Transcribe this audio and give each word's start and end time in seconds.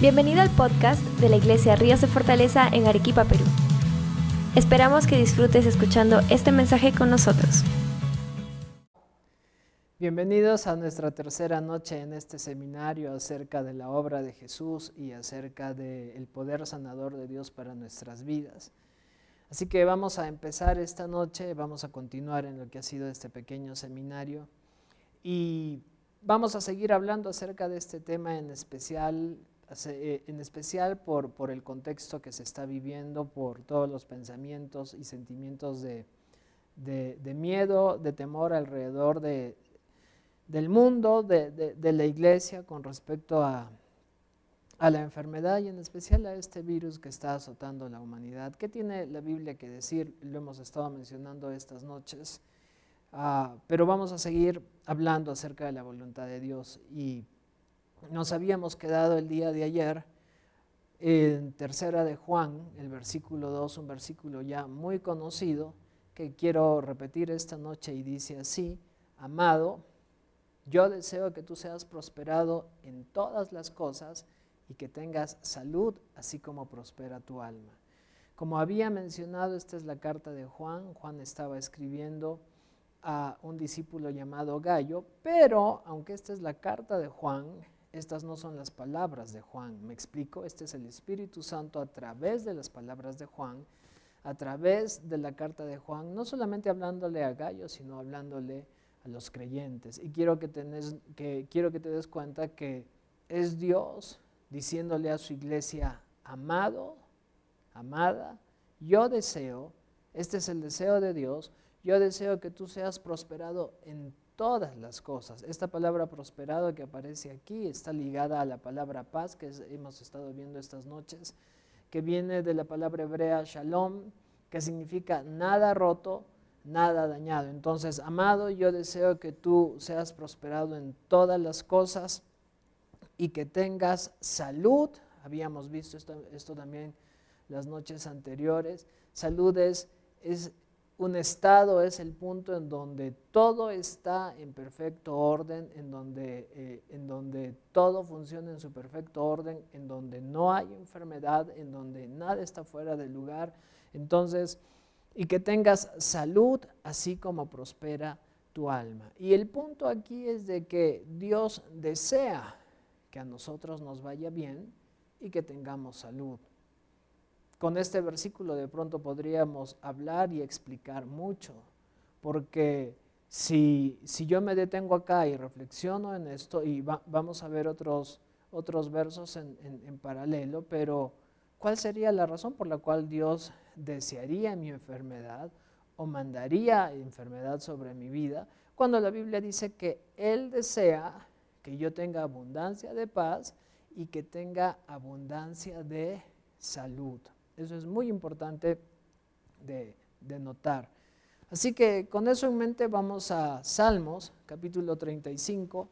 Bienvenido 0.00 0.42
al 0.42 0.50
podcast 0.50 1.02
de 1.18 1.28
la 1.28 1.34
Iglesia 1.34 1.74
Ríos 1.74 2.00
de 2.00 2.06
Fortaleza 2.06 2.68
en 2.68 2.86
Arequipa, 2.86 3.24
Perú. 3.24 3.44
Esperamos 4.54 5.08
que 5.08 5.18
disfrutes 5.18 5.66
escuchando 5.66 6.20
este 6.30 6.52
mensaje 6.52 6.92
con 6.96 7.10
nosotros. 7.10 7.64
Bienvenidos 9.98 10.68
a 10.68 10.76
nuestra 10.76 11.10
tercera 11.10 11.60
noche 11.60 12.00
en 12.00 12.12
este 12.12 12.38
seminario 12.38 13.12
acerca 13.12 13.64
de 13.64 13.74
la 13.74 13.90
obra 13.90 14.22
de 14.22 14.32
Jesús 14.32 14.92
y 14.94 15.10
acerca 15.10 15.74
del 15.74 16.28
poder 16.28 16.64
sanador 16.64 17.16
de 17.16 17.26
Dios 17.26 17.50
para 17.50 17.74
nuestras 17.74 18.22
vidas. 18.22 18.70
Así 19.50 19.66
que 19.66 19.84
vamos 19.84 20.20
a 20.20 20.28
empezar 20.28 20.78
esta 20.78 21.08
noche, 21.08 21.54
vamos 21.54 21.82
a 21.82 21.90
continuar 21.90 22.44
en 22.44 22.56
lo 22.56 22.70
que 22.70 22.78
ha 22.78 22.82
sido 22.82 23.08
este 23.08 23.30
pequeño 23.30 23.74
seminario 23.74 24.46
y 25.24 25.82
vamos 26.22 26.54
a 26.54 26.60
seguir 26.60 26.92
hablando 26.92 27.30
acerca 27.30 27.68
de 27.68 27.78
este 27.78 27.98
tema 27.98 28.38
en 28.38 28.52
especial 28.52 29.36
en 29.70 30.40
especial 30.40 30.98
por, 30.98 31.30
por, 31.30 31.50
el 31.50 31.62
contexto 31.62 32.22
que 32.22 32.32
se 32.32 32.42
está 32.42 32.64
viviendo, 32.64 33.26
por 33.26 33.60
todos 33.62 33.88
los 33.88 34.04
pensamientos 34.06 34.94
y 34.94 35.04
sentimientos 35.04 35.82
de, 35.82 36.06
de, 36.76 37.34
miedo, 37.34 37.98
de 37.98 38.12
temor 38.12 38.52
alrededor 38.52 39.20
de, 39.20 39.56
del 40.46 40.68
mundo, 40.68 41.22
de, 41.22 41.92
la 41.92 42.04
iglesia 42.04 42.62
con 42.62 42.82
respecto 42.82 43.42
a, 43.42 43.70
a 44.78 44.90
la 44.90 45.00
enfermedad 45.00 45.58
y 45.58 45.68
en 45.68 45.78
especial 45.78 46.24
a 46.26 46.34
este 46.34 46.62
virus 46.62 46.98
que 46.98 47.08
está 47.08 47.34
azotando 47.34 47.88
la 47.88 48.00
humanidad. 48.00 48.54
¿Qué 48.54 48.68
tiene 48.68 49.06
la 49.06 49.20
Biblia 49.20 49.56
que 49.56 49.68
decir? 49.68 50.16
Lo 50.22 50.38
hemos 50.38 50.58
estado 50.60 50.88
mencionando 50.88 51.50
estas 51.50 51.82
noches, 51.82 52.40
ah, 53.12 53.56
pero 53.66 53.84
vamos 53.86 54.12
a 54.12 54.18
seguir 54.18 54.62
hablando 54.86 55.32
acerca 55.32 55.66
de 55.66 55.72
la 55.72 55.82
voluntad 55.82 56.26
de 56.26 56.40
Dios 56.40 56.80
y 56.90 57.24
nos 58.10 58.32
habíamos 58.32 58.76
quedado 58.76 59.18
el 59.18 59.28
día 59.28 59.52
de 59.52 59.64
ayer 59.64 60.04
en 61.00 61.52
tercera 61.52 62.04
de 62.04 62.16
Juan, 62.16 62.70
el 62.78 62.88
versículo 62.88 63.50
2, 63.50 63.78
un 63.78 63.86
versículo 63.86 64.42
ya 64.42 64.66
muy 64.66 64.98
conocido, 64.98 65.74
que 66.14 66.34
quiero 66.34 66.80
repetir 66.80 67.30
esta 67.30 67.56
noche 67.56 67.94
y 67.94 68.02
dice 68.02 68.38
así, 68.38 68.80
amado, 69.18 69.84
yo 70.66 70.88
deseo 70.88 71.32
que 71.32 71.42
tú 71.42 71.54
seas 71.54 71.84
prosperado 71.84 72.66
en 72.82 73.04
todas 73.04 73.52
las 73.52 73.70
cosas 73.70 74.26
y 74.68 74.74
que 74.74 74.88
tengas 74.88 75.38
salud, 75.42 75.94
así 76.16 76.40
como 76.40 76.66
prospera 76.66 77.20
tu 77.20 77.40
alma. 77.40 77.72
Como 78.34 78.58
había 78.58 78.90
mencionado, 78.90 79.56
esta 79.56 79.76
es 79.76 79.84
la 79.84 79.96
carta 79.96 80.30
de 80.30 80.46
Juan. 80.46 80.94
Juan 80.94 81.20
estaba 81.20 81.58
escribiendo 81.58 82.40
a 83.02 83.38
un 83.42 83.56
discípulo 83.56 84.10
llamado 84.10 84.60
Gallo, 84.60 85.04
pero 85.22 85.82
aunque 85.86 86.12
esta 86.12 86.32
es 86.32 86.40
la 86.40 86.54
carta 86.54 86.98
de 86.98 87.08
Juan, 87.08 87.46
estas 87.92 88.22
no 88.24 88.36
son 88.36 88.56
las 88.56 88.70
palabras 88.70 89.32
de 89.32 89.40
Juan. 89.40 89.84
¿Me 89.86 89.94
explico? 89.94 90.44
Este 90.44 90.64
es 90.64 90.74
el 90.74 90.86
Espíritu 90.86 91.42
Santo 91.42 91.80
a 91.80 91.86
través 91.86 92.44
de 92.44 92.54
las 92.54 92.68
palabras 92.68 93.18
de 93.18 93.26
Juan, 93.26 93.64
a 94.24 94.34
través 94.34 95.08
de 95.08 95.18
la 95.18 95.32
carta 95.32 95.64
de 95.64 95.78
Juan, 95.78 96.14
no 96.14 96.24
solamente 96.24 96.68
hablándole 96.68 97.24
a 97.24 97.32
Gallo, 97.32 97.68
sino 97.68 97.98
hablándole 97.98 98.66
a 99.04 99.08
los 99.08 99.30
creyentes. 99.30 99.98
Y 99.98 100.10
quiero 100.10 100.38
que, 100.38 100.50
que, 101.16 101.46
quiero 101.50 101.70
que 101.70 101.80
te 101.80 101.88
des 101.88 102.06
cuenta 102.06 102.48
que 102.48 102.84
es 103.28 103.58
Dios 103.58 104.20
diciéndole 104.50 105.10
a 105.10 105.18
su 105.18 105.32
iglesia, 105.32 106.00
amado, 106.24 106.96
amada, 107.74 108.38
yo 108.80 109.08
deseo, 109.08 109.72
este 110.14 110.38
es 110.38 110.48
el 110.48 110.60
deseo 110.60 111.00
de 111.00 111.14
Dios, 111.14 111.52
yo 111.84 111.98
deseo 112.00 112.40
que 112.40 112.50
tú 112.50 112.66
seas 112.66 112.98
prosperado 112.98 113.72
en 113.84 114.14
todas 114.38 114.76
las 114.76 115.02
cosas. 115.02 115.42
Esta 115.42 115.66
palabra 115.66 116.06
prosperado 116.06 116.72
que 116.72 116.84
aparece 116.84 117.32
aquí 117.32 117.66
está 117.66 117.92
ligada 117.92 118.40
a 118.40 118.44
la 118.44 118.58
palabra 118.58 119.02
paz 119.02 119.34
que 119.34 119.50
hemos 119.70 120.00
estado 120.00 120.32
viendo 120.32 120.60
estas 120.60 120.86
noches, 120.86 121.34
que 121.90 122.02
viene 122.02 122.44
de 122.44 122.54
la 122.54 122.62
palabra 122.62 123.02
hebrea 123.02 123.42
shalom, 123.44 124.12
que 124.48 124.60
significa 124.60 125.24
nada 125.24 125.74
roto, 125.74 126.24
nada 126.62 127.08
dañado. 127.08 127.48
Entonces, 127.48 127.98
amado, 127.98 128.48
yo 128.48 128.70
deseo 128.70 129.18
que 129.18 129.32
tú 129.32 129.74
seas 129.78 130.12
prosperado 130.12 130.76
en 130.76 130.94
todas 131.08 131.40
las 131.40 131.64
cosas 131.64 132.22
y 133.16 133.30
que 133.30 133.44
tengas 133.44 134.14
salud. 134.20 134.90
Habíamos 135.24 135.68
visto 135.68 135.96
esto, 135.96 136.14
esto 136.30 136.54
también 136.54 136.94
las 137.48 137.66
noches 137.66 138.06
anteriores. 138.06 138.86
Salud 139.12 139.58
es, 139.58 139.88
es 140.22 140.52
un 140.98 141.14
estado 141.14 141.80
es 141.80 142.00
el 142.00 142.12
punto 142.12 142.56
en 142.56 142.68
donde 142.68 143.12
todo 143.30 143.70
está 143.70 144.34
en 144.36 144.52
perfecto 144.52 145.16
orden, 145.16 145.70
en 145.76 145.92
donde, 145.92 146.50
eh, 146.54 146.82
en 146.90 147.06
donde 147.06 147.54
todo 147.70 148.02
funciona 148.02 148.50
en 148.50 148.58
su 148.58 148.72
perfecto 148.72 149.24
orden, 149.24 149.64
en 149.72 149.86
donde 149.86 150.20
no 150.20 150.52
hay 150.52 150.66
enfermedad, 150.74 151.48
en 151.56 151.70
donde 151.70 152.08
nada 152.08 152.42
está 152.42 152.64
fuera 152.64 152.96
de 152.96 153.08
lugar. 153.08 153.54
Entonces, 153.92 154.58
y 155.14 155.26
que 155.26 155.38
tengas 155.38 155.92
salud 155.98 156.60
así 156.82 157.16
como 157.16 157.48
prospera 157.48 158.18
tu 158.52 158.68
alma. 158.68 159.12
Y 159.18 159.34
el 159.34 159.48
punto 159.48 159.86
aquí 159.86 160.28
es 160.28 160.48
de 160.48 160.66
que 160.66 161.04
Dios 161.08 161.62
desea 161.74 162.56
que 163.10 163.20
a 163.20 163.24
nosotros 163.24 163.80
nos 163.80 164.02
vaya 164.02 164.30
bien 164.30 164.72
y 165.20 165.30
que 165.30 165.42
tengamos 165.42 165.98
salud. 165.98 166.40
Con 167.58 167.76
este 167.76 168.00
versículo 168.00 168.54
de 168.54 168.68
pronto 168.68 169.00
podríamos 169.00 169.76
hablar 169.82 170.32
y 170.32 170.42
explicar 170.42 171.06
mucho, 171.06 171.54
porque 172.20 172.96
si, 173.26 173.98
si 174.04 174.26
yo 174.26 174.40
me 174.40 174.54
detengo 174.54 174.94
acá 174.94 175.26
y 175.26 175.36
reflexiono 175.36 176.14
en 176.14 176.28
esto, 176.28 176.62
y 176.62 176.82
vamos 176.82 177.42
a 177.42 177.48
ver 177.48 177.66
otros, 177.66 178.20
otros 178.52 178.92
versos 178.92 179.36
en, 179.36 179.58
en 179.64 179.98
paralelo, 179.98 180.62
pero 180.62 181.12
¿cuál 181.58 181.76
sería 181.76 182.12
la 182.12 182.26
razón 182.26 182.52
por 182.52 182.68
la 182.68 182.78
cual 182.78 183.08
Dios 183.08 183.52
desearía 183.74 184.54
mi 184.54 184.70
enfermedad 184.70 185.50
o 185.96 186.06
mandaría 186.06 186.92
enfermedad 186.92 187.58
sobre 187.58 187.92
mi 187.92 188.08
vida? 188.08 188.46
Cuando 188.76 189.00
la 189.00 189.10
Biblia 189.10 189.40
dice 189.40 189.72
que 189.72 190.00
Él 190.16 190.52
desea 190.52 191.26
que 191.62 191.76
yo 191.76 191.92
tenga 191.92 192.22
abundancia 192.22 192.94
de 192.94 193.08
paz 193.08 193.56
y 193.96 194.06
que 194.06 194.22
tenga 194.22 194.78
abundancia 194.86 195.82
de 195.82 196.22
salud. 196.56 197.20
Eso 197.58 197.74
es 197.74 197.86
muy 197.86 198.08
importante 198.08 198.78
de, 199.66 199.96
notar. 200.38 200.88
Así 201.50 201.72
que 201.72 202.06
con 202.08 202.28
eso 202.28 202.46
en 202.46 202.56
mente 202.56 202.86
vamos 202.86 203.32
a 203.32 203.64
Salmos, 203.64 204.32
capítulo 204.46 204.96
35, 204.96 205.88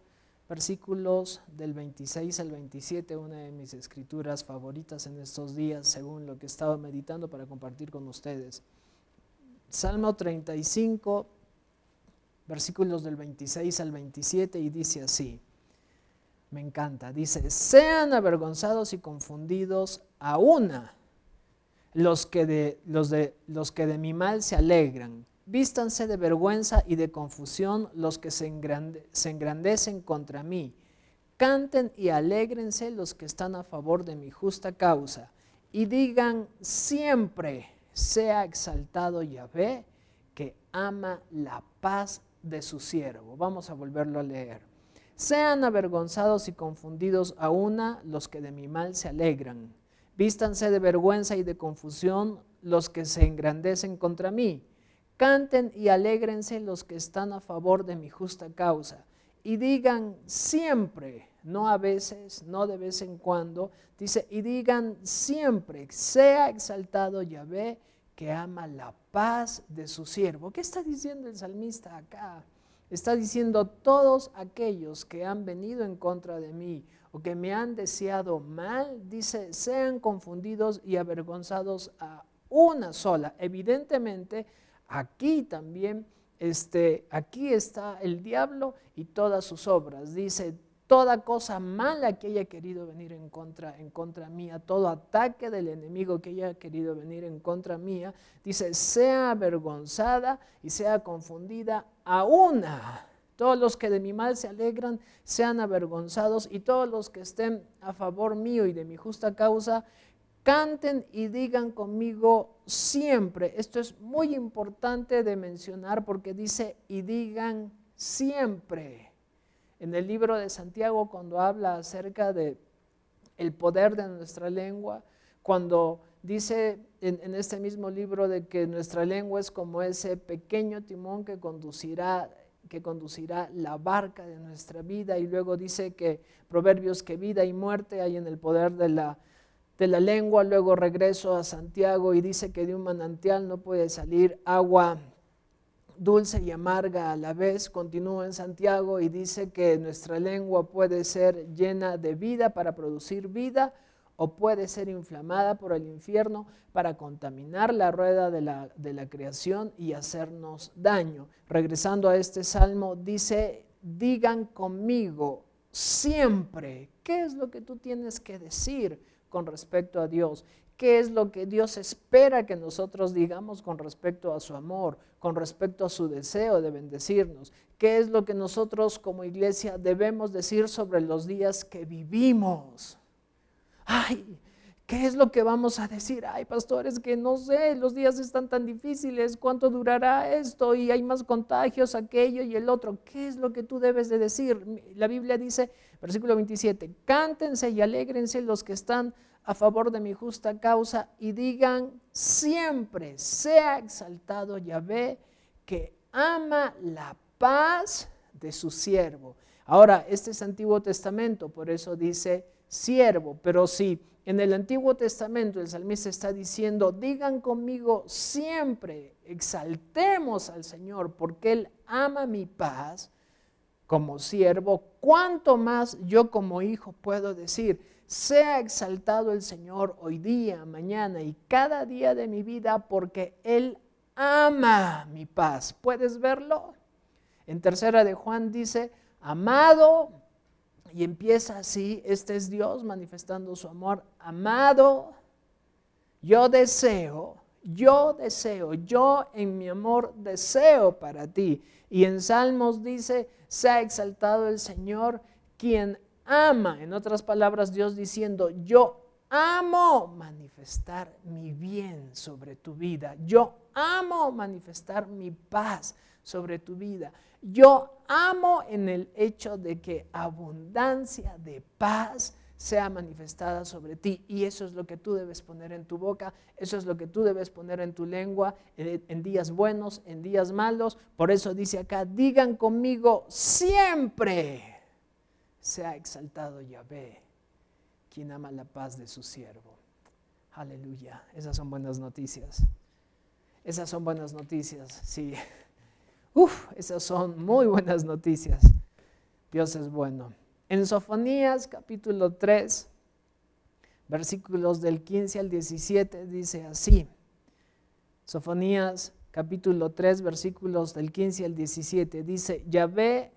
versículos 0.48 1.40
del 1.56 1.74
26 1.74 2.38
al 2.38 2.52
27, 2.52 3.16
una 3.16 3.38
de 3.38 3.50
mis 3.50 3.74
escrituras 3.74 4.44
favoritas 4.44 5.08
en 5.08 5.18
estos 5.18 5.56
días, 5.56 5.88
según 5.88 6.24
lo 6.24 6.38
que 6.38 6.46
estaba 6.46 6.76
meditando 6.76 7.28
para 7.28 7.46
compartir 7.46 7.90
con 7.90 8.06
ustedes. 8.06 8.62
Salmo 9.68 10.14
35, 10.14 11.26
versículos 12.46 13.02
del 13.02 13.16
26 13.16 13.80
al 13.80 13.90
27, 13.90 14.60
y 14.60 14.70
dice 14.70 15.02
así, 15.02 15.40
me 16.52 16.60
encanta, 16.60 17.12
dice, 17.12 17.50
sean 17.50 18.12
avergonzados 18.12 18.92
y 18.92 18.98
confundidos 18.98 20.02
a 20.20 20.38
una 20.38 20.92
los 21.96 22.26
que 22.26 22.44
de, 22.44 22.78
los 22.84 23.08
de, 23.08 23.34
los 23.46 23.72
que 23.72 23.86
de 23.86 23.96
mi 23.96 24.12
mal 24.12 24.42
se 24.42 24.54
alegran. 24.54 25.24
Vístanse 25.46 26.06
de 26.06 26.18
vergüenza 26.18 26.84
y 26.86 26.96
de 26.96 27.10
confusión 27.10 27.88
los 27.94 28.18
que 28.18 28.30
se, 28.30 28.52
se 29.12 29.30
engrandecen 29.30 30.02
contra 30.02 30.42
mí. 30.42 30.74
Canten 31.38 31.90
y 31.96 32.10
alégrense 32.10 32.90
los 32.90 33.14
que 33.14 33.24
están 33.24 33.54
a 33.54 33.62
favor 33.62 34.04
de 34.04 34.14
mi 34.14 34.30
justa 34.30 34.72
causa. 34.72 35.32
Y 35.72 35.86
digan 35.86 36.48
siempre, 36.60 37.70
sea 37.94 38.44
exaltado 38.44 39.22
Yahvé, 39.22 39.86
que 40.34 40.54
ama 40.72 41.22
la 41.30 41.64
paz 41.80 42.20
de 42.42 42.60
su 42.60 42.78
siervo. 42.78 43.38
Vamos 43.38 43.70
a 43.70 43.74
volverlo 43.74 44.20
a 44.20 44.22
leer. 44.22 44.60
Sean 45.14 45.64
avergonzados 45.64 46.46
y 46.48 46.52
confundidos 46.52 47.34
a 47.38 47.48
una 47.48 48.02
los 48.04 48.28
que 48.28 48.42
de 48.42 48.52
mi 48.52 48.68
mal 48.68 48.94
se 48.94 49.08
alegran 49.08 49.72
Vístanse 50.16 50.70
de 50.70 50.78
vergüenza 50.78 51.36
y 51.36 51.42
de 51.42 51.58
confusión 51.58 52.40
los 52.62 52.88
que 52.88 53.04
se 53.04 53.26
engrandecen 53.26 53.96
contra 53.96 54.30
mí. 54.30 54.66
Canten 55.16 55.72
y 55.74 55.88
alégrense 55.88 56.58
los 56.60 56.84
que 56.84 56.96
están 56.96 57.32
a 57.32 57.40
favor 57.40 57.84
de 57.84 57.96
mi 57.96 58.08
justa 58.08 58.50
causa. 58.50 59.04
Y 59.44 59.58
digan 59.58 60.16
siempre, 60.26 61.28
no 61.42 61.68
a 61.68 61.78
veces, 61.78 62.42
no 62.44 62.66
de 62.66 62.78
vez 62.78 63.02
en 63.02 63.18
cuando, 63.18 63.70
dice, 63.98 64.26
y 64.30 64.40
digan 64.40 64.96
siempre, 65.02 65.86
sea 65.90 66.48
exaltado 66.48 67.22
Yahvé 67.22 67.78
que 68.14 68.32
ama 68.32 68.66
la 68.66 68.94
paz 69.10 69.62
de 69.68 69.86
su 69.86 70.06
siervo. 70.06 70.50
¿Qué 70.50 70.62
está 70.62 70.82
diciendo 70.82 71.28
el 71.28 71.36
salmista 71.36 71.96
acá? 71.96 72.42
Está 72.88 73.14
diciendo 73.14 73.66
todos 73.66 74.30
aquellos 74.34 75.04
que 75.04 75.24
han 75.24 75.44
venido 75.44 75.84
en 75.84 75.96
contra 75.96 76.40
de 76.40 76.52
mí 76.52 76.84
que 77.22 77.34
me 77.34 77.54
han 77.54 77.76
deseado 77.76 78.40
mal, 78.40 79.08
dice, 79.08 79.52
sean 79.52 80.00
confundidos 80.00 80.80
y 80.84 80.96
avergonzados 80.96 81.92
a 81.98 82.24
una 82.48 82.92
sola. 82.92 83.34
Evidentemente, 83.38 84.46
aquí 84.88 85.42
también, 85.42 86.06
este, 86.38 87.06
aquí 87.10 87.52
está 87.52 87.98
el 88.00 88.22
diablo 88.22 88.74
y 88.94 89.04
todas 89.04 89.44
sus 89.44 89.66
obras. 89.68 90.14
Dice, 90.14 90.54
toda 90.86 91.22
cosa 91.22 91.58
mala 91.58 92.18
que 92.18 92.28
haya 92.28 92.44
querido 92.44 92.86
venir 92.86 93.12
en 93.12 93.28
contra, 93.28 93.78
en 93.78 93.90
contra 93.90 94.28
mía, 94.28 94.58
todo 94.58 94.88
ataque 94.88 95.50
del 95.50 95.68
enemigo 95.68 96.20
que 96.20 96.30
haya 96.30 96.54
querido 96.54 96.94
venir 96.94 97.24
en 97.24 97.40
contra 97.40 97.78
mía, 97.78 98.14
dice, 98.44 98.74
sea 98.74 99.32
avergonzada 99.32 100.38
y 100.62 100.70
sea 100.70 101.00
confundida 101.00 101.86
a 102.04 102.24
una. 102.24 103.06
Todos 103.36 103.58
los 103.58 103.76
que 103.76 103.90
de 103.90 104.00
mi 104.00 104.12
mal 104.12 104.36
se 104.36 104.48
alegran 104.48 104.98
sean 105.22 105.60
avergonzados 105.60 106.48
y 106.50 106.60
todos 106.60 106.88
los 106.88 107.10
que 107.10 107.20
estén 107.20 107.62
a 107.80 107.92
favor 107.92 108.34
mío 108.34 108.66
y 108.66 108.72
de 108.72 108.84
mi 108.84 108.96
justa 108.96 109.34
causa, 109.34 109.84
canten 110.42 111.04
y 111.12 111.28
digan 111.28 111.70
conmigo 111.70 112.56
siempre. 112.66 113.54
Esto 113.56 113.78
es 113.78 113.98
muy 114.00 114.34
importante 114.34 115.22
de 115.22 115.36
mencionar 115.36 116.04
porque 116.04 116.34
dice 116.34 116.76
y 116.88 117.02
digan 117.02 117.72
siempre 117.94 119.12
en 119.80 119.94
el 119.94 120.06
libro 120.06 120.36
de 120.36 120.48
Santiago 120.48 121.10
cuando 121.10 121.40
habla 121.40 121.76
acerca 121.76 122.32
de 122.32 122.56
el 123.36 123.52
poder 123.52 123.96
de 123.96 124.08
nuestra 124.08 124.48
lengua, 124.48 125.02
cuando 125.42 126.00
dice 126.22 126.78
en, 127.00 127.34
este 127.34 127.58
mismo 127.60 127.90
libro 127.90 128.28
de 128.28 128.46
que 128.46 128.66
nuestra 128.66 129.04
lengua 129.04 129.40
es 129.40 129.50
como 129.50 129.82
ese 129.82 130.16
pequeño 130.16 130.82
timón 130.82 131.24
que 131.24 131.38
conducirá 131.38 132.30
que 132.68 132.82
conducirá 132.82 133.50
la 133.54 133.76
barca 133.76 134.26
de 134.26 134.38
nuestra 134.38 134.82
vida. 134.82 135.18
Y 135.18 135.26
luego 135.26 135.56
dice 135.56 135.94
que 135.94 136.20
proverbios 136.48 137.02
que 137.02 137.16
vida 137.16 137.44
y 137.44 137.52
muerte 137.52 138.00
hay 138.00 138.16
en 138.16 138.26
el 138.26 138.38
poder 138.38 138.72
de 138.72 138.88
la, 138.88 139.18
de 139.78 139.86
la 139.86 140.00
lengua, 140.00 140.44
luego 140.44 140.76
regreso 140.76 141.36
a 141.36 141.44
Santiago 141.44 142.14
y 142.14 142.20
dice 142.20 142.52
que 142.52 142.66
de 142.66 142.74
un 142.74 142.82
manantial 142.82 143.48
no 143.48 143.58
puede 143.58 143.88
salir 143.88 144.40
agua 144.44 144.98
dulce 145.98 146.42
y 146.42 146.50
amarga 146.50 147.12
a 147.12 147.16
la 147.16 147.32
vez, 147.32 147.70
continúa 147.70 148.26
en 148.26 148.32
Santiago 148.32 149.00
y 149.00 149.08
dice 149.08 149.50
que 149.50 149.78
nuestra 149.78 150.20
lengua 150.20 150.68
puede 150.68 151.04
ser 151.04 151.54
llena 151.54 151.96
de 151.96 152.14
vida 152.14 152.50
para 152.50 152.74
producir 152.74 153.28
vida 153.28 153.72
o 154.16 154.34
puede 154.36 154.68
ser 154.68 154.88
inflamada 154.88 155.56
por 155.56 155.72
el 155.72 155.86
infierno 155.86 156.46
para 156.72 156.96
contaminar 156.96 157.72
la 157.72 157.90
rueda 157.90 158.30
de 158.30 158.40
la, 158.40 158.68
de 158.76 158.92
la 158.92 159.08
creación 159.08 159.72
y 159.78 159.92
hacernos 159.92 160.72
daño. 160.74 161.28
Regresando 161.48 162.08
a 162.08 162.16
este 162.16 162.44
salmo, 162.44 162.96
dice, 162.96 163.64
digan 163.82 164.46
conmigo 164.46 165.44
siempre, 165.70 166.90
¿qué 167.02 167.22
es 167.22 167.34
lo 167.34 167.50
que 167.50 167.60
tú 167.60 167.76
tienes 167.76 168.20
que 168.20 168.38
decir 168.38 169.00
con 169.28 169.46
respecto 169.46 170.00
a 170.00 170.08
Dios? 170.08 170.44
qué 170.76 170.98
es 170.98 171.10
lo 171.10 171.32
que 171.32 171.46
Dios 171.46 171.76
espera 171.76 172.46
que 172.46 172.56
nosotros 172.56 173.14
digamos 173.14 173.62
con 173.62 173.78
respecto 173.78 174.32
a 174.34 174.40
su 174.40 174.54
amor, 174.54 174.98
con 175.18 175.34
respecto 175.34 175.84
a 175.84 175.88
su 175.88 176.08
deseo 176.08 176.60
de 176.60 176.70
bendecirnos, 176.70 177.52
qué 177.78 177.98
es 177.98 178.08
lo 178.08 178.24
que 178.24 178.34
nosotros 178.34 178.98
como 178.98 179.24
iglesia 179.24 179.78
debemos 179.78 180.32
decir 180.32 180.68
sobre 180.68 181.00
los 181.00 181.26
días 181.26 181.64
que 181.64 181.84
vivimos. 181.84 182.98
Ay, 183.86 184.38
¿qué 184.84 185.06
es 185.06 185.14
lo 185.14 185.30
que 185.30 185.42
vamos 185.42 185.78
a 185.78 185.86
decir? 185.88 186.26
Ay, 186.26 186.44
pastores, 186.44 186.98
que 186.98 187.16
no 187.16 187.36
sé, 187.36 187.76
los 187.76 187.94
días 187.94 188.18
están 188.18 188.48
tan 188.48 188.66
difíciles, 188.66 189.36
¿cuánto 189.36 189.70
durará 189.70 190.34
esto? 190.34 190.74
Y 190.74 190.90
hay 190.90 191.02
más 191.02 191.22
contagios, 191.22 191.94
aquello 191.94 192.42
y 192.42 192.56
el 192.56 192.68
otro. 192.68 192.98
¿Qué 193.04 193.28
es 193.28 193.36
lo 193.36 193.52
que 193.52 193.62
tú 193.62 193.78
debes 193.78 194.08
de 194.08 194.18
decir? 194.18 194.82
La 194.96 195.06
Biblia 195.06 195.38
dice, 195.38 195.70
versículo 196.02 196.34
27, 196.34 196.94
cántense 197.04 197.70
y 197.70 197.80
alégrense 197.80 198.42
los 198.42 198.64
que 198.64 198.72
están 198.72 199.14
a 199.44 199.54
favor 199.54 199.92
de 199.92 200.00
mi 200.00 200.12
justa 200.12 200.58
causa 200.58 201.08
y 201.20 201.30
digan 201.30 202.00
siempre, 202.10 203.16
sea 203.16 203.78
exaltado 203.78 204.58
Yahvé, 204.58 205.18
que 205.64 205.94
ama 206.10 206.74
la 206.82 207.16
paz 207.38 208.08
de 208.32 208.50
su 208.50 208.72
siervo. 208.72 209.36
Ahora, 209.64 210.04
este 210.08 210.32
es 210.32 210.42
Antiguo 210.42 210.82
Testamento, 210.82 211.48
por 211.48 211.70
eso 211.70 211.94
dice 211.94 212.44
siervo, 212.68 213.38
pero 213.42 213.66
si 213.66 214.00
en 214.24 214.40
el 214.40 214.52
Antiguo 214.52 214.96
Testamento 214.96 215.60
el 215.60 215.68
salmista 215.68 216.08
está 216.08 216.32
diciendo, 216.32 216.90
digan 216.90 217.40
conmigo 217.40 218.04
siempre, 218.06 219.14
exaltemos 219.24 220.50
al 220.50 220.64
Señor, 220.64 221.12
porque 221.12 221.52
Él 221.52 221.68
ama 221.86 222.26
mi 222.26 222.44
paz 222.44 223.10
como 223.86 224.18
siervo, 224.18 224.82
¿cuánto 225.00 225.56
más 225.56 225.96
yo 226.04 226.30
como 226.30 226.60
hijo 226.60 226.92
puedo 226.92 227.34
decir? 227.34 227.80
Sea 228.06 228.58
exaltado 228.58 229.32
el 229.32 229.42
Señor 229.42 229.96
hoy 230.00 230.18
día, 230.18 230.64
mañana 230.64 231.22
y 231.22 231.36
cada 231.46 231.86
día 231.86 232.14
de 232.16 232.26
mi 232.26 232.42
vida 232.42 232.88
porque 232.88 233.38
Él 233.44 233.78
ama 234.16 235.06
mi 235.12 235.26
paz. 235.26 235.72
¿Puedes 235.72 236.18
verlo? 236.18 236.74
En 237.46 237.60
tercera 237.60 238.02
de 238.02 238.14
Juan 238.14 238.50
dice, 238.50 238.90
amado, 239.20 240.10
y 240.96 241.04
empieza 241.04 241.58
así, 241.58 242.02
este 242.06 242.36
es 242.36 242.48
Dios 242.48 242.82
manifestando 242.82 243.54
su 243.54 243.68
amor, 243.68 244.02
amado, 244.18 245.12
yo 246.22 246.48
deseo, 246.48 247.36
yo 247.62 248.14
deseo, 248.14 248.72
yo 248.72 249.26
en 249.34 249.58
mi 249.58 249.68
amor 249.68 250.14
deseo 250.16 250.98
para 250.98 251.26
ti. 251.26 251.62
Y 251.90 252.04
en 252.04 252.22
Salmos 252.22 252.82
dice, 252.82 253.28
sea 253.46 253.82
exaltado 253.82 254.48
el 254.48 254.58
Señor, 254.58 255.20
quien 255.58 255.98
ama. 256.24 256.82
En 256.82 256.94
otras 256.94 257.22
palabras, 257.22 257.74
Dios 257.74 257.94
diciendo, 257.94 258.48
yo 258.48 259.02
amo 259.28 260.06
manifestar 260.06 261.14
mi 261.24 261.52
bien 261.52 262.16
sobre 262.16 262.56
tu 262.56 262.74
vida. 262.74 263.16
Yo 263.22 263.52
amo 263.74 264.32
manifestar 264.32 265.06
mi 265.08 265.30
paz 265.30 265.94
sobre 266.22 266.58
tu 266.58 266.74
vida. 266.74 267.12
Yo 267.42 267.95
amo 268.08 268.62
en 268.68 268.88
el 268.88 269.10
hecho 269.14 269.56
de 269.56 269.80
que 269.80 270.06
abundancia 270.12 271.36
de 271.38 271.62
paz 271.78 272.36
sea 272.56 272.88
manifestada 272.88 273.64
sobre 273.64 273.96
ti. 273.96 274.24
Y 274.28 274.44
eso 274.44 274.64
es 274.64 274.72
lo 274.72 274.86
que 274.86 274.96
tú 274.96 275.14
debes 275.14 275.42
poner 275.42 275.72
en 275.72 275.84
tu 275.84 275.98
boca, 275.98 276.32
eso 276.56 276.76
es 276.76 276.86
lo 276.86 276.96
que 276.96 277.06
tú 277.06 277.22
debes 277.22 277.50
poner 277.50 277.80
en 277.80 277.92
tu 277.94 278.06
lengua 278.06 278.54
en, 278.76 279.02
en, 279.08 279.22
días 279.22 279.50
buenos, 279.50 280.02
en 280.06 280.22
días 280.22 280.52
malos. 280.52 280.98
Por 281.16 281.30
eso 281.30 281.54
dice 281.54 281.78
acá, 281.78 282.04
digan 282.04 282.56
conmigo 282.56 283.26
siempre 283.28 284.76
sea 285.60 285.96
exaltado 285.96 286.60
Yahvé, 286.60 287.20
quien 288.08 288.30
ama 288.30 288.52
la 288.52 288.64
paz 288.64 288.96
de 288.96 289.06
su 289.06 289.22
siervo. 289.22 289.76
Aleluya. 290.52 291.22
Esas 291.34 291.56
son 291.56 291.68
buenas 291.68 291.98
noticias. 291.98 292.62
Esas 293.64 293.90
son 293.90 294.04
buenas 294.04 294.32
noticias, 294.32 295.00
sí. 295.04 295.34
Uf, 296.38 296.70
esas 296.76 297.02
son 297.02 297.42
muy 297.42 297.64
buenas 297.64 298.04
noticias. 298.04 298.62
Dios 299.50 299.74
es 299.74 299.90
bueno. 299.90 300.34
En 300.68 300.84
Sofonías 300.84 301.66
capítulo 301.66 302.34
3, 302.34 302.90
versículos 304.06 304.82
del 304.82 305.02
15 305.02 305.38
al 305.38 305.48
17, 305.48 306.26
dice 306.26 306.66
así. 306.66 307.08
Sofonías 308.26 309.14
capítulo 309.30 309.92
3, 309.92 310.20
versículos 310.20 310.92
del 310.92 311.10
15 311.10 311.46
al 311.46 311.54
17, 311.54 312.22
dice, 312.22 312.62
Yahvé 312.68 313.32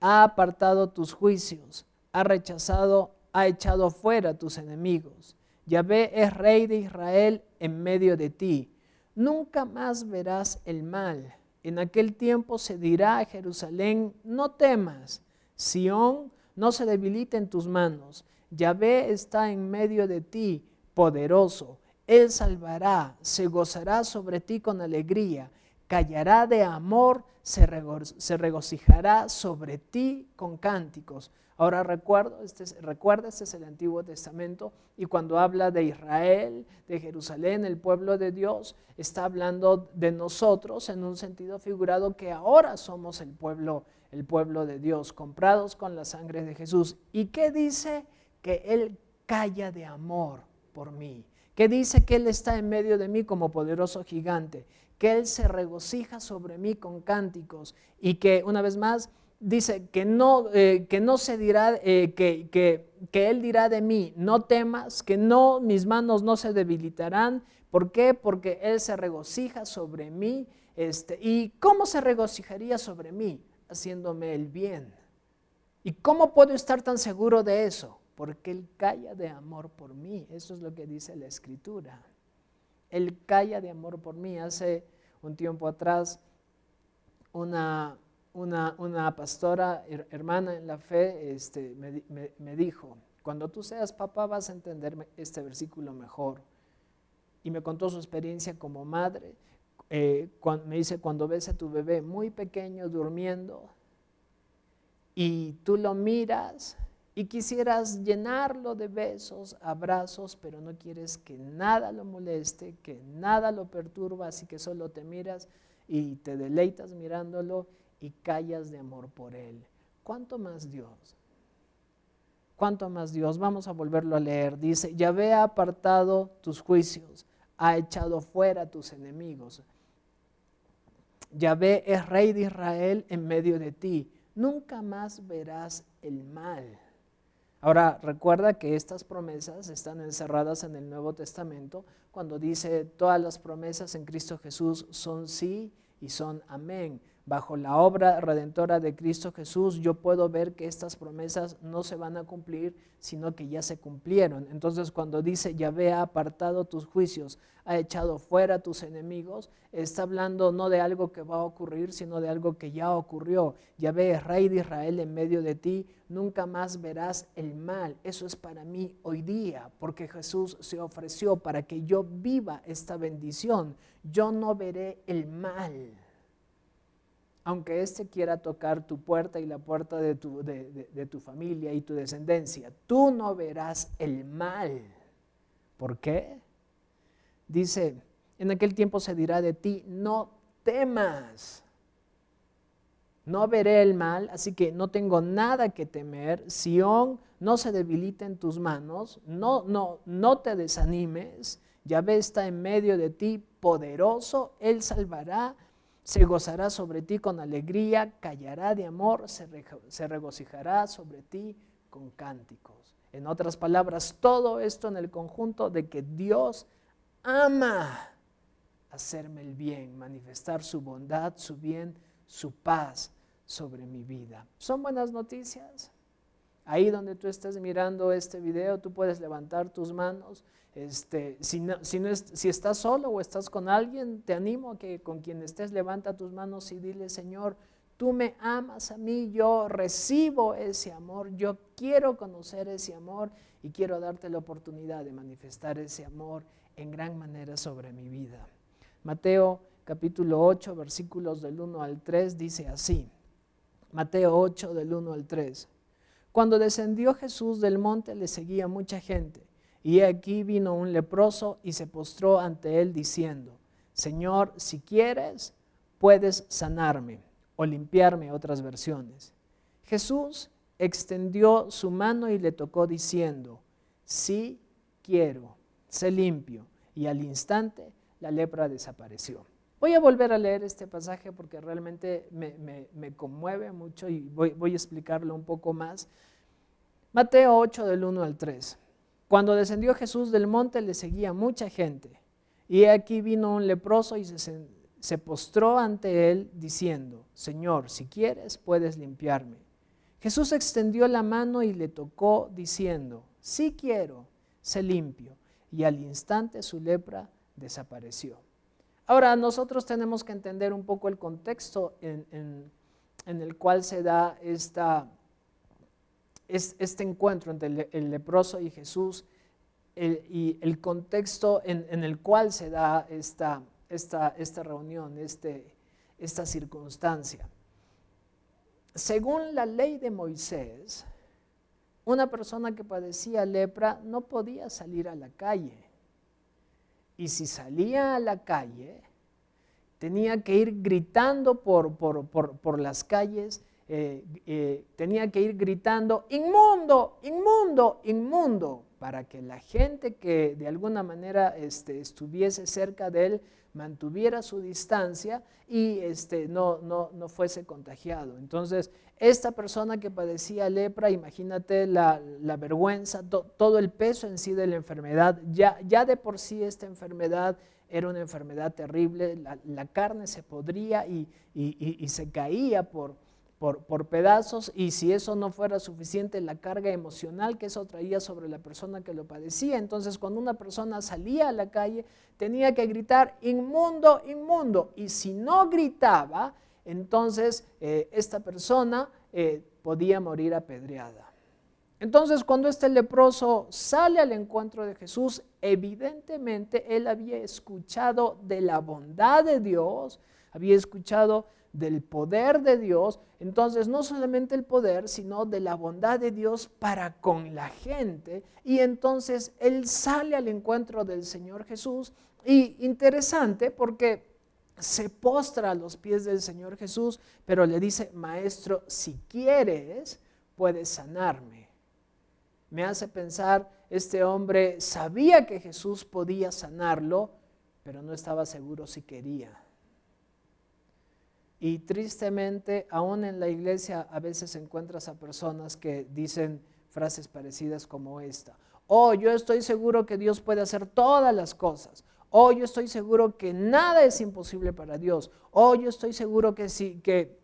ha 0.00 0.24
apartado 0.24 0.88
tus 0.88 1.12
juicios, 1.12 1.86
ha 2.10 2.24
rechazado, 2.24 3.14
ha 3.32 3.46
echado 3.46 3.90
fuera 3.90 4.36
tus 4.36 4.58
enemigos. 4.58 5.36
Yahvé 5.66 6.10
es 6.20 6.36
rey 6.36 6.66
de 6.66 6.78
Israel 6.78 7.44
en 7.60 7.80
medio 7.80 8.16
de 8.16 8.30
ti. 8.30 8.72
Nunca 9.14 9.64
más 9.64 10.08
verás 10.08 10.60
el 10.64 10.82
mal. 10.82 11.32
En 11.64 11.80
aquel 11.80 12.14
tiempo 12.14 12.58
se 12.58 12.78
dirá 12.78 13.18
a 13.18 13.24
Jerusalén, 13.24 14.14
no 14.22 14.52
temas. 14.52 15.22
Sión, 15.56 16.30
no 16.54 16.70
se 16.70 16.84
debilite 16.84 17.36
en 17.36 17.48
tus 17.48 17.66
manos. 17.66 18.24
Yahvé 18.50 19.10
está 19.10 19.50
en 19.50 19.70
medio 19.70 20.06
de 20.06 20.20
ti, 20.20 20.62
poderoso. 20.92 21.78
Él 22.06 22.30
salvará, 22.30 23.16
se 23.22 23.46
gozará 23.46 24.04
sobre 24.04 24.40
ti 24.40 24.60
con 24.60 24.80
alegría 24.80 25.50
callará 25.86 26.46
de 26.46 26.62
amor, 26.62 27.24
se, 27.42 27.66
regocijará 27.66 29.28
sobre 29.28 29.78
ti 29.78 30.28
con 30.36 30.56
cánticos. 30.56 31.30
Ahora 31.56 31.84
recuerdo, 31.84 32.40
este, 32.42 32.64
recuerda, 32.80 33.28
este 33.28 33.44
es 33.44 33.54
el 33.54 33.64
Antiguo 33.64 34.02
Testamento, 34.02 34.72
y 34.96 35.04
cuando 35.04 35.38
habla 35.38 35.70
de 35.70 35.84
Israel, 35.84 36.66
de 36.88 36.98
Jerusalén, 36.98 37.64
el 37.64 37.78
pueblo 37.78 38.18
de 38.18 38.32
Dios, 38.32 38.74
está 38.96 39.24
hablando 39.24 39.90
de 39.94 40.10
nosotros 40.10 40.88
en 40.88 41.04
un 41.04 41.16
sentido 41.16 41.60
figurado 41.60 42.16
que 42.16 42.32
ahora 42.32 42.76
somos 42.76 43.20
el 43.20 43.30
pueblo, 43.30 43.84
el 44.10 44.24
pueblo 44.24 44.66
de 44.66 44.80
Dios, 44.80 45.12
comprados 45.12 45.76
con 45.76 45.94
la 45.94 46.04
sangre 46.04 46.42
de 46.42 46.56
Jesús. 46.56 46.96
¿Y 47.12 47.26
qué 47.26 47.52
dice? 47.52 48.04
Que 48.42 48.62
Él 48.66 48.98
calla 49.26 49.70
de 49.70 49.84
amor 49.84 50.42
por 50.72 50.90
mí, 50.90 51.24
que 51.54 51.68
dice 51.68 52.04
que 52.04 52.16
Él 52.16 52.26
está 52.26 52.58
en 52.58 52.68
medio 52.68 52.98
de 52.98 53.08
mí 53.08 53.24
como 53.24 53.50
poderoso 53.50 54.04
gigante, 54.04 54.66
que 54.98 55.12
Él 55.12 55.26
se 55.26 55.48
regocija 55.48 56.20
sobre 56.20 56.58
mí 56.58 56.74
con 56.74 57.00
cánticos 57.00 57.74
y 58.00 58.14
que 58.14 58.42
una 58.44 58.62
vez 58.62 58.76
más 58.76 59.10
dice 59.40 59.86
que 59.90 60.04
no, 60.04 60.46
eh, 60.52 60.86
que 60.88 61.00
no 61.00 61.18
se 61.18 61.36
dirá, 61.38 61.78
eh, 61.82 62.14
que, 62.16 62.48
que, 62.50 63.30
Él 63.30 63.42
dirá 63.42 63.68
de 63.68 63.82
mí, 63.82 64.14
no 64.16 64.42
temas, 64.42 65.02
que 65.02 65.16
no, 65.16 65.60
mis 65.60 65.86
manos 65.86 66.22
no 66.22 66.36
se 66.36 66.52
debilitarán. 66.52 67.44
¿Por 67.70 67.92
qué? 67.92 68.14
Porque 68.14 68.60
Él 68.62 68.80
se 68.80 68.96
regocija 68.96 69.66
sobre 69.66 70.10
mí. 70.10 70.46
Este, 70.76 71.18
¿Y 71.20 71.50
cómo 71.60 71.86
se 71.86 72.00
regocijaría 72.00 72.78
sobre 72.78 73.12
mí? 73.12 73.44
Haciéndome 73.68 74.34
el 74.34 74.46
bien. 74.46 74.94
¿Y 75.82 75.92
cómo 75.92 76.32
puedo 76.32 76.54
estar 76.54 76.82
tan 76.82 76.98
seguro 76.98 77.42
de 77.42 77.66
eso? 77.66 77.98
Porque 78.14 78.50
Él 78.50 78.68
calla 78.76 79.14
de 79.14 79.28
amor 79.28 79.70
por 79.70 79.94
mí. 79.94 80.26
Eso 80.30 80.54
es 80.54 80.60
lo 80.60 80.74
que 80.74 80.86
dice 80.86 81.16
la 81.16 81.26
Escritura. 81.26 82.00
Él 82.90 83.18
calla 83.26 83.60
de 83.60 83.70
amor 83.70 84.00
por 84.00 84.14
mí. 84.14 84.38
Hace 84.38 84.84
un 85.22 85.34
tiempo 85.34 85.66
atrás, 85.66 86.20
una, 87.32 87.98
una, 88.32 89.16
pastora, 89.16 89.84
hermana 90.10 90.54
en 90.56 90.66
la 90.66 90.78
fe, 90.78 91.32
este, 91.32 91.74
me, 92.38 92.56
dijo, 92.56 92.96
cuando 93.22 93.48
tú 93.48 93.62
seas 93.62 93.92
papá 93.92 94.26
vas 94.26 94.50
a 94.50 94.52
entender 94.52 95.08
este 95.16 95.42
versículo 95.42 95.92
mejor. 95.92 96.42
Y 97.42 97.50
me 97.50 97.62
contó 97.62 97.90
su 97.90 97.96
experiencia 97.96 98.58
como 98.58 98.84
madre. 98.84 99.34
Eh, 99.90 100.28
me 100.66 100.76
dice, 100.76 100.98
cuando 100.98 101.28
ves 101.28 101.48
a 101.48 101.56
tu 101.56 101.70
bebé 101.70 102.00
muy 102.00 102.30
pequeño 102.30 102.88
durmiendo 102.88 103.74
y 105.14 105.52
tú 105.64 105.76
lo 105.76 105.94
miras 105.94 106.76
y 107.14 107.26
quisieras 107.26 108.02
llenarlo 108.02 108.74
de 108.74 108.88
besos, 108.88 109.56
abrazos, 109.60 110.36
pero 110.36 110.60
no 110.60 110.76
quieres 110.76 111.16
que 111.16 111.38
nada 111.38 111.92
lo 111.92 112.04
moleste, 112.04 112.76
que 112.82 113.00
nada 113.14 113.52
lo 113.52 113.66
perturba, 113.66 114.28
así 114.28 114.46
que 114.46 114.58
solo 114.58 114.90
te 114.90 115.04
miras 115.04 115.48
y 115.86 116.16
te 116.16 116.36
deleitas 116.36 116.92
mirándolo 116.92 117.66
y 118.00 118.10
callas 118.10 118.70
de 118.70 118.78
amor 118.78 119.08
por 119.10 119.34
Él. 119.36 119.64
¿Cuánto 120.02 120.38
más 120.38 120.70
Dios? 120.70 121.16
¿Cuánto 122.56 122.88
más 122.90 123.12
Dios? 123.12 123.38
Vamos 123.38 123.68
a 123.68 123.72
volverlo 123.72 124.16
a 124.16 124.20
leer. 124.20 124.58
Dice, 124.58 124.94
Yahvé 124.94 125.32
ha 125.32 125.44
apartado 125.44 126.30
tus 126.40 126.60
juicios, 126.60 127.26
ha 127.56 127.76
echado 127.76 128.20
fuera 128.20 128.68
tus 128.68 128.92
enemigos. 128.92 129.62
Yahvé 131.30 131.84
es 131.86 132.06
rey 132.08 132.32
de 132.32 132.42
Israel 132.42 133.04
en 133.08 133.26
medio 133.26 133.58
de 133.58 133.72
ti. 133.72 134.10
Nunca 134.34 134.82
más 134.82 135.26
verás 135.26 135.84
el 136.02 136.24
mal. 136.24 136.78
Ahora, 137.64 137.98
recuerda 138.02 138.58
que 138.58 138.76
estas 138.76 139.04
promesas 139.04 139.70
están 139.70 140.02
encerradas 140.02 140.64
en 140.64 140.76
el 140.76 140.90
Nuevo 140.90 141.14
Testamento 141.14 141.86
cuando 142.10 142.38
dice 142.38 142.84
todas 142.84 143.18
las 143.18 143.38
promesas 143.38 143.94
en 143.94 144.04
Cristo 144.04 144.36
Jesús 144.36 144.86
son 144.90 145.28
sí 145.28 145.72
y 145.98 146.10
son 146.10 146.42
amén 146.46 147.00
bajo 147.26 147.56
la 147.56 147.76
obra 147.78 148.20
redentora 148.20 148.80
de 148.80 148.94
Cristo 148.94 149.32
Jesús, 149.32 149.76
yo 149.76 149.94
puedo 149.94 150.28
ver 150.28 150.54
que 150.54 150.66
estas 150.66 150.96
promesas 150.96 151.56
no 151.62 151.82
se 151.82 151.96
van 151.96 152.16
a 152.16 152.24
cumplir, 152.24 152.76
sino 152.98 153.34
que 153.34 153.48
ya 153.48 153.62
se 153.62 153.78
cumplieron. 153.78 154.46
Entonces 154.50 154.90
cuando 154.90 155.22
dice, 155.22 155.54
Yahvé 155.54 155.92
ha 155.92 156.02
apartado 156.02 156.66
tus 156.66 156.84
juicios, 156.84 157.38
ha 157.64 157.78
echado 157.78 158.18
fuera 158.18 158.58
tus 158.58 158.82
enemigos, 158.82 159.48
está 159.72 160.02
hablando 160.02 160.52
no 160.52 160.68
de 160.68 160.82
algo 160.82 161.12
que 161.12 161.22
va 161.22 161.36
a 161.36 161.44
ocurrir, 161.44 161.92
sino 161.92 162.20
de 162.20 162.28
algo 162.28 162.58
que 162.58 162.72
ya 162.72 162.94
ocurrió. 162.94 163.54
Yahvé 163.78 164.10
es 164.10 164.24
rey 164.24 164.48
de 164.50 164.56
Israel 164.56 165.00
en 165.00 165.14
medio 165.14 165.42
de 165.42 165.54
ti, 165.54 165.86
nunca 166.10 166.44
más 166.44 166.82
verás 166.82 167.26
el 167.36 167.56
mal. 167.56 167.96
Eso 168.04 168.26
es 168.26 168.36
para 168.36 168.64
mí 168.64 168.94
hoy 169.02 169.22
día, 169.22 169.70
porque 169.78 170.08
Jesús 170.08 170.58
se 170.60 170.78
ofreció 170.78 171.36
para 171.36 171.62
que 171.62 171.84
yo 171.84 172.04
viva 172.04 172.60
esta 172.66 172.98
bendición. 172.98 173.76
Yo 174.02 174.30
no 174.30 174.54
veré 174.54 175.02
el 175.06 175.26
mal 175.26 176.03
aunque 177.44 177.82
éste 177.82 178.08
quiera 178.08 178.38
tocar 178.38 178.86
tu 178.86 178.98
puerta 178.98 179.38
y 179.38 179.46
la 179.46 179.58
puerta 179.58 179.98
de 179.98 180.14
tu, 180.14 180.42
de, 180.42 181.06
tu, 181.10 181.20
familia 181.20 181.74
y 181.74 181.82
tu 181.82 181.94
descendencia, 181.94 182.72
tú 182.86 183.10
no 183.10 183.34
verás 183.34 183.92
el 183.98 184.24
mal. 184.24 184.82
¿Por 185.76 185.98
qué? 185.98 186.40
Dice, 187.46 188.00
en 188.38 188.50
aquel 188.50 188.74
tiempo 188.74 188.98
se 188.98 189.14
dirá 189.14 189.42
de 189.42 189.52
ti, 189.52 189.84
no 189.86 190.30
temas. 190.62 191.62
No 193.26 193.46
veré 193.46 193.82
el 193.82 193.94
mal, 193.94 194.30
así 194.32 194.54
que 194.54 194.72
no 194.72 194.88
tengo 194.88 195.20
nada 195.20 195.68
que 195.68 195.84
temer. 195.84 196.50
Sión 196.50 197.20
no 197.40 197.58
se 197.58 197.72
debilita 197.72 198.24
en 198.24 198.38
tus 198.38 198.58
manos, 198.58 199.20
no, 199.26 199.64
no, 199.64 200.00
no 200.06 200.38
te 200.38 200.56
desanimes. 200.56 201.60
Yahvé 201.84 202.16
está 202.16 202.46
en 202.46 202.62
medio 202.62 202.96
de 202.96 203.10
ti, 203.10 203.44
poderoso, 203.60 204.54
Él 204.60 204.80
salvará 204.80 205.54
se 206.04 206.24
gozará 206.26 206.68
sobre 206.68 207.00
ti 207.00 207.18
con 207.18 207.40
alegría, 207.40 208.12
callará 208.20 208.74
de 208.74 208.84
amor, 208.84 209.26
se, 209.28 210.06
regocijará 210.06 210.86
sobre 210.86 211.22
ti 211.22 211.56
con 211.88 212.10
cánticos. 212.10 212.94
En 213.12 213.26
otras 213.26 213.56
palabras, 213.56 214.16
todo 214.20 214.60
esto 214.60 214.88
en 214.88 214.98
el 214.98 215.10
conjunto 215.10 215.70
de 215.70 215.88
que 215.88 216.02
Dios 216.02 216.66
ama 217.22 218.10
hacerme 218.90 219.40
el 219.40 219.54
bien, 219.54 219.96
manifestar 219.96 220.62
su 220.62 220.82
bondad, 220.82 221.32
su 221.36 221.56
bien, 221.56 221.96
su 222.26 222.52
paz 222.52 223.10
sobre 223.46 223.86
mi 223.86 224.04
vida. 224.04 224.46
¿Son 224.58 224.82
buenas 224.82 225.10
noticias? 225.10 225.90
Ahí 226.66 226.90
donde 226.90 227.14
tú 227.14 227.28
estés 227.28 227.58
mirando 227.58 228.12
este 228.12 228.40
video, 228.40 228.78
tú 228.78 228.92
puedes 228.92 229.20
levantar 229.20 229.70
tus 229.70 229.92
manos 229.92 230.44
este, 230.74 231.36
si, 231.40 231.62
si, 231.82 232.48
estás 232.48 232.78
solo 232.78 233.08
o 233.08 233.20
estás 233.20 233.48
con 233.48 233.68
alguien, 233.68 234.22
te 234.22 234.34
animo 234.34 234.72
a 234.72 234.78
que 234.78 235.00
con 235.00 235.20
quien 235.20 235.40
estés 235.42 235.70
levanta 235.72 236.16
tus 236.16 236.32
manos 236.32 236.72
y 236.72 236.80
dile, 236.80 237.08
Señor, 237.08 237.56
tú 237.96 238.12
me 238.12 238.34
amas 238.40 238.90
a 238.90 238.98
mí, 238.98 239.30
yo 239.30 239.68
recibo 239.68 240.54
ese 240.54 240.90
amor, 240.90 241.30
yo 241.36 241.58
quiero 241.76 242.16
conocer 242.16 242.66
ese 242.66 242.92
amor 242.92 243.30
y 243.62 243.70
quiero 243.70 244.00
darte 244.00 244.28
la 244.28 244.38
oportunidad 244.38 245.04
de 245.04 245.12
manifestar 245.12 245.78
ese 245.78 246.04
amor 246.04 246.42
en 246.74 246.90
gran 246.90 247.16
manera 247.16 247.56
sobre 247.56 247.92
mi 247.92 248.08
vida. 248.08 248.44
Mateo 249.04 249.60
capítulo 249.84 250.44
8, 250.44 250.74
versículos 250.74 251.40
del 251.40 251.60
1 251.60 251.82
al 251.82 252.00
3 252.00 252.36
dice 252.36 252.66
así. 252.66 253.08
Mateo 253.92 254.36
8 254.36 254.74
del 254.74 254.92
1 254.92 255.12
al 255.12 255.24
3. 255.24 255.68
Cuando 256.32 256.58
descendió 256.58 257.14
Jesús 257.14 257.60
del 257.60 257.78
monte 257.78 258.16
le 258.16 258.26
seguía 258.26 258.66
mucha 258.66 258.98
gente 258.98 259.53
y 259.84 260.00
aquí 260.00 260.42
vino 260.44 260.74
un 260.74 260.94
leproso 260.94 261.58
y 261.62 261.74
se 261.74 261.86
postró 261.86 262.40
ante 262.40 262.80
él 262.80 262.94
diciendo, 262.94 263.58
Señor, 263.92 264.54
si 264.56 264.80
quieres, 264.80 265.52
puedes 265.98 266.46
sanarme 266.48 267.20
o 267.54 267.66
limpiarme 267.66 268.32
otras 268.32 268.62
versiones. 268.62 269.34
Jesús 269.84 270.50
extendió 270.78 271.70
su 271.70 271.90
mano 271.90 272.30
y 272.30 272.38
le 272.38 272.50
tocó 272.50 272.86
diciendo, 272.86 273.60
sí 274.06 274.58
quiero, 275.02 275.54
sé 275.88 276.10
limpio. 276.10 276.66
Y 276.94 277.06
al 277.06 277.22
instante 277.22 277.92
la 278.20 278.30
lepra 278.30 278.70
desapareció. 278.70 279.44
Voy 279.80 279.92
a 279.92 280.00
volver 280.00 280.32
a 280.32 280.38
leer 280.38 280.64
este 280.64 280.86
pasaje 280.86 281.30
porque 281.30 281.60
realmente 281.60 282.26
me, 282.30 283.14
conmueve 283.16 283.70
mucho 283.70 284.08
y 284.08 284.30
voy, 284.30 284.50
voy 284.50 284.72
a 284.72 284.76
explicarlo 284.76 285.34
un 285.34 285.44
poco 285.44 285.74
más. 285.74 286.08
Mateo 287.12 287.58
8 287.58 287.84
del 287.84 288.02
1 288.02 288.22
al 288.22 288.38
3. 288.38 288.78
Cuando 289.34 289.56
descendió 289.56 289.96
Jesús 289.96 290.30
del 290.30 290.46
monte 290.46 290.80
le 290.80 290.94
seguía 290.94 291.32
mucha 291.32 291.68
gente. 291.68 292.20
Y 292.68 292.84
aquí 292.84 293.20
vino 293.20 293.56
un 293.56 293.66
leproso 293.66 294.16
y 294.16 294.24
se, 294.24 294.68
se 295.00 295.18
postró 295.18 295.76
ante 295.76 296.30
él 296.30 296.52
diciendo, 296.54 297.24
Señor, 297.34 297.90
si 297.90 298.06
quieres, 298.06 298.58
puedes 298.58 298.96
limpiarme. 298.96 299.56
Jesús 300.20 300.52
extendió 300.52 301.08
la 301.08 301.24
mano 301.24 301.64
y 301.64 301.74
le 301.74 301.88
tocó 301.88 302.48
diciendo, 302.54 303.24
sí 303.40 303.74
quiero, 303.76 304.28
sé 304.62 304.84
limpio. 304.84 305.36
Y 305.72 305.82
al 305.82 306.00
instante 306.00 306.62
su 306.62 306.78
lepra 306.78 307.28
desapareció. 307.56 308.38
Ahora, 309.04 309.34
nosotros 309.34 309.84
tenemos 309.84 310.22
que 310.22 310.30
entender 310.30 310.72
un 310.72 310.84
poco 310.84 311.08
el 311.08 311.18
contexto 311.18 311.96
en 312.00 312.70
el 313.26 313.56
cual 313.56 313.82
se 313.82 314.04
da 314.04 314.38
esta 314.40 315.08
es 316.48 316.76
este 316.78 317.02
encuentro 317.02 317.50
entre 317.50 317.88
el, 317.92 318.10
leproso 318.10 318.60
y 318.60 318.70
Jesús 318.70 319.24
y 319.96 320.58
el 320.60 320.80
contexto 320.80 321.62
en, 321.64 322.04
el 322.04 322.18
cual 322.18 322.52
se 322.52 322.70
da 322.70 323.06
esta, 323.08 323.62
esta, 323.88 324.28
esta 324.36 324.62
reunión, 324.62 325.18
este, 325.18 325.66
esta 326.18 326.44
circunstancia. 326.44 327.48
Según 328.94 329.54
la 329.54 329.66
ley 329.66 329.98
de 329.98 330.10
Moisés, 330.10 331.04
una 332.04 332.28
persona 332.28 332.74
que 332.74 332.84
padecía 332.84 333.46
lepra 333.46 334.00
no 334.04 334.22
podía 334.22 334.68
salir 334.68 335.08
a 335.08 335.14
la 335.14 335.30
calle. 335.30 335.84
Y 337.16 337.28
si 337.28 337.46
salía 337.46 338.16
a 338.16 338.20
la 338.20 338.44
calle, 338.44 339.00
tenía 339.98 340.42
que 340.42 340.56
ir 340.56 340.82
gritando 340.82 341.60
por, 341.60 341.96
por, 341.96 342.26
por 342.26 342.80
las 342.80 343.04
calles 343.04 343.62
eh, 343.86 344.24
eh, 344.46 344.84
tenía 344.96 345.30
que 345.30 345.42
ir 345.42 345.58
gritando, 345.58 346.24
inmundo, 346.30 347.18
inmundo, 347.22 348.00
inmundo, 348.04 348.82
para 348.98 349.24
que 349.24 349.42
la 349.42 349.58
gente 349.58 350.14
que 350.14 350.56
de 350.58 350.66
alguna 350.66 351.02
manera 351.02 351.54
este, 351.54 352.00
estuviese 352.00 352.66
cerca 352.66 353.10
de 353.10 353.26
él 353.26 353.40
mantuviera 353.74 354.40
su 354.40 354.62
distancia 354.62 355.42
y 355.68 355.98
este, 355.98 356.48
no, 356.48 356.78
no, 356.78 357.10
no 357.12 357.28
fuese 357.28 357.66
contagiado. 357.66 358.38
Entonces, 358.38 358.90
esta 359.18 359.52
persona 359.52 360.00
que 360.00 360.10
padecía 360.10 360.70
lepra, 360.70 361.10
imagínate 361.10 361.86
la, 361.86 362.22
vergüenza, 362.58 363.22
todo 363.22 363.78
el 363.78 363.90
peso 363.90 364.26
en 364.26 364.38
sí 364.38 364.54
de 364.54 364.66
la 364.66 364.76
enfermedad, 364.76 365.42
ya, 365.50 365.78
ya 365.86 366.06
de 366.06 366.16
por 366.16 366.38
sí 366.38 366.62
esta 366.62 366.86
enfermedad 366.86 367.58
era 367.90 368.08
una 368.08 368.20
enfermedad 368.20 368.72
terrible, 368.72 369.36
la, 369.66 369.86
carne 369.86 370.26
se 370.26 370.42
podría 370.42 371.06
y, 371.06 371.28
y 371.54 372.08
se 372.08 372.30
caía 372.30 372.84
por, 372.84 373.14
por, 373.58 374.06
pedazos 374.06 374.72
y 374.74 374.90
si 374.90 375.12
eso 375.12 375.36
no 375.36 375.50
fuera 375.50 375.78
suficiente, 375.78 376.40
la 376.40 376.56
carga 376.56 376.90
emocional 376.90 377.56
que 377.56 377.66
eso 377.66 377.86
traía 377.86 378.20
sobre 378.20 378.48
la 378.48 378.58
persona 378.58 379.02
que 379.02 379.14
lo 379.14 379.24
padecía. 379.24 379.78
Entonces 379.78 380.18
cuando 380.18 380.40
una 380.40 380.54
persona 380.54 381.00
salía 381.00 381.48
a 381.48 381.52
la 381.52 381.70
calle 381.70 382.04
tenía 382.36 382.74
que 382.74 382.86
gritar 382.86 383.36
inmundo, 383.40 384.20
inmundo. 384.26 384.92
Y 384.96 385.08
si 385.08 385.32
no 385.32 385.70
gritaba, 385.70 386.54
entonces 386.84 387.66
eh, 387.80 388.08
esta 388.12 388.40
persona 388.40 389.08
eh, 389.32 389.62
podía 389.82 390.20
morir 390.20 390.54
apedreada. 390.54 391.32
Entonces 392.00 392.44
cuando 392.44 392.68
este 392.68 392.88
leproso 392.88 393.66
sale 393.70 394.20
al 394.20 394.32
encuentro 394.32 394.84
de 394.84 394.94
Jesús, 394.94 395.42
evidentemente 395.62 396.96
él 396.96 397.06
había 397.06 397.38
escuchado 397.38 398.36
de 398.42 398.60
la 398.60 398.80
bondad 398.80 399.44
de 399.44 399.60
Dios, 399.60 400.20
había 400.52 400.74
escuchado 400.76 401.46
del 401.74 402.02
poder 402.02 402.62
de 402.62 402.78
Dios, 402.78 403.20
entonces 403.40 403.88
no 403.88 404.02
solamente 404.02 404.54
el 404.54 404.64
poder, 404.64 405.08
sino 405.08 405.44
de 405.44 405.60
la 405.60 405.74
bondad 405.74 406.20
de 406.20 406.30
Dios 406.30 406.70
para 406.78 407.20
con 407.20 407.54
la 407.54 407.68
gente. 407.68 408.44
Y 408.62 408.78
entonces 408.78 409.52
él 409.58 409.86
sale 409.86 410.36
al 410.36 410.48
encuentro 410.48 411.04
del 411.04 411.24
Señor 411.24 411.64
Jesús. 411.64 412.12
Y 412.46 412.76
interesante 412.78 413.70
porque 413.70 414.34
se 414.78 415.10
postra 415.10 415.72
a 415.72 415.74
los 415.74 415.96
pies 415.96 416.24
del 416.24 416.40
Señor 416.40 416.76
Jesús, 416.76 417.18
pero 417.44 417.66
le 417.66 417.80
dice, 417.80 418.10
maestro, 418.14 418.84
si 418.86 419.20
quieres, 419.28 420.20
puedes 420.56 420.88
sanarme. 420.88 421.68
Me 422.70 422.84
hace 422.84 423.08
pensar, 423.08 423.68
este 423.90 424.22
hombre 424.22 424.80
sabía 424.80 425.44
que 425.44 425.60
Jesús 425.60 426.04
podía 426.04 426.52
sanarlo, 426.52 427.30
pero 427.82 428.00
no 428.00 428.12
estaba 428.12 428.46
seguro 428.46 428.86
si 428.86 429.02
quería. 429.02 429.63
Y 431.64 431.78
tristemente, 431.78 432.86
aún 432.90 433.24
en 433.24 433.40
la 433.40 433.48
iglesia 433.48 434.06
a 434.10 434.20
veces 434.20 434.54
encuentras 434.54 435.08
a 435.08 435.14
personas 435.14 435.78
que 435.78 436.06
dicen 436.10 436.60
frases 436.90 437.26
parecidas 437.26 437.86
como 437.86 438.20
esta. 438.20 438.58
Oh, 438.86 439.14
yo 439.14 439.30
estoy 439.30 439.62
seguro 439.62 440.04
que 440.04 440.18
Dios 440.18 440.42
puede 440.42 440.60
hacer 440.60 440.84
todas 440.84 441.34
las 441.34 441.54
cosas. 441.54 442.04
Oh, 442.28 442.52
yo 442.52 442.66
estoy 442.66 442.86
seguro 442.86 443.38
que 443.38 443.54
nada 443.54 444.04
es 444.04 444.20
imposible 444.20 444.74
para 444.74 444.98
Dios. 444.98 445.30
Oh, 445.52 445.74
yo 445.74 445.88
estoy 445.88 446.12
seguro 446.12 446.54
que 446.54 446.68
sí, 446.68 447.00
que, 447.02 447.38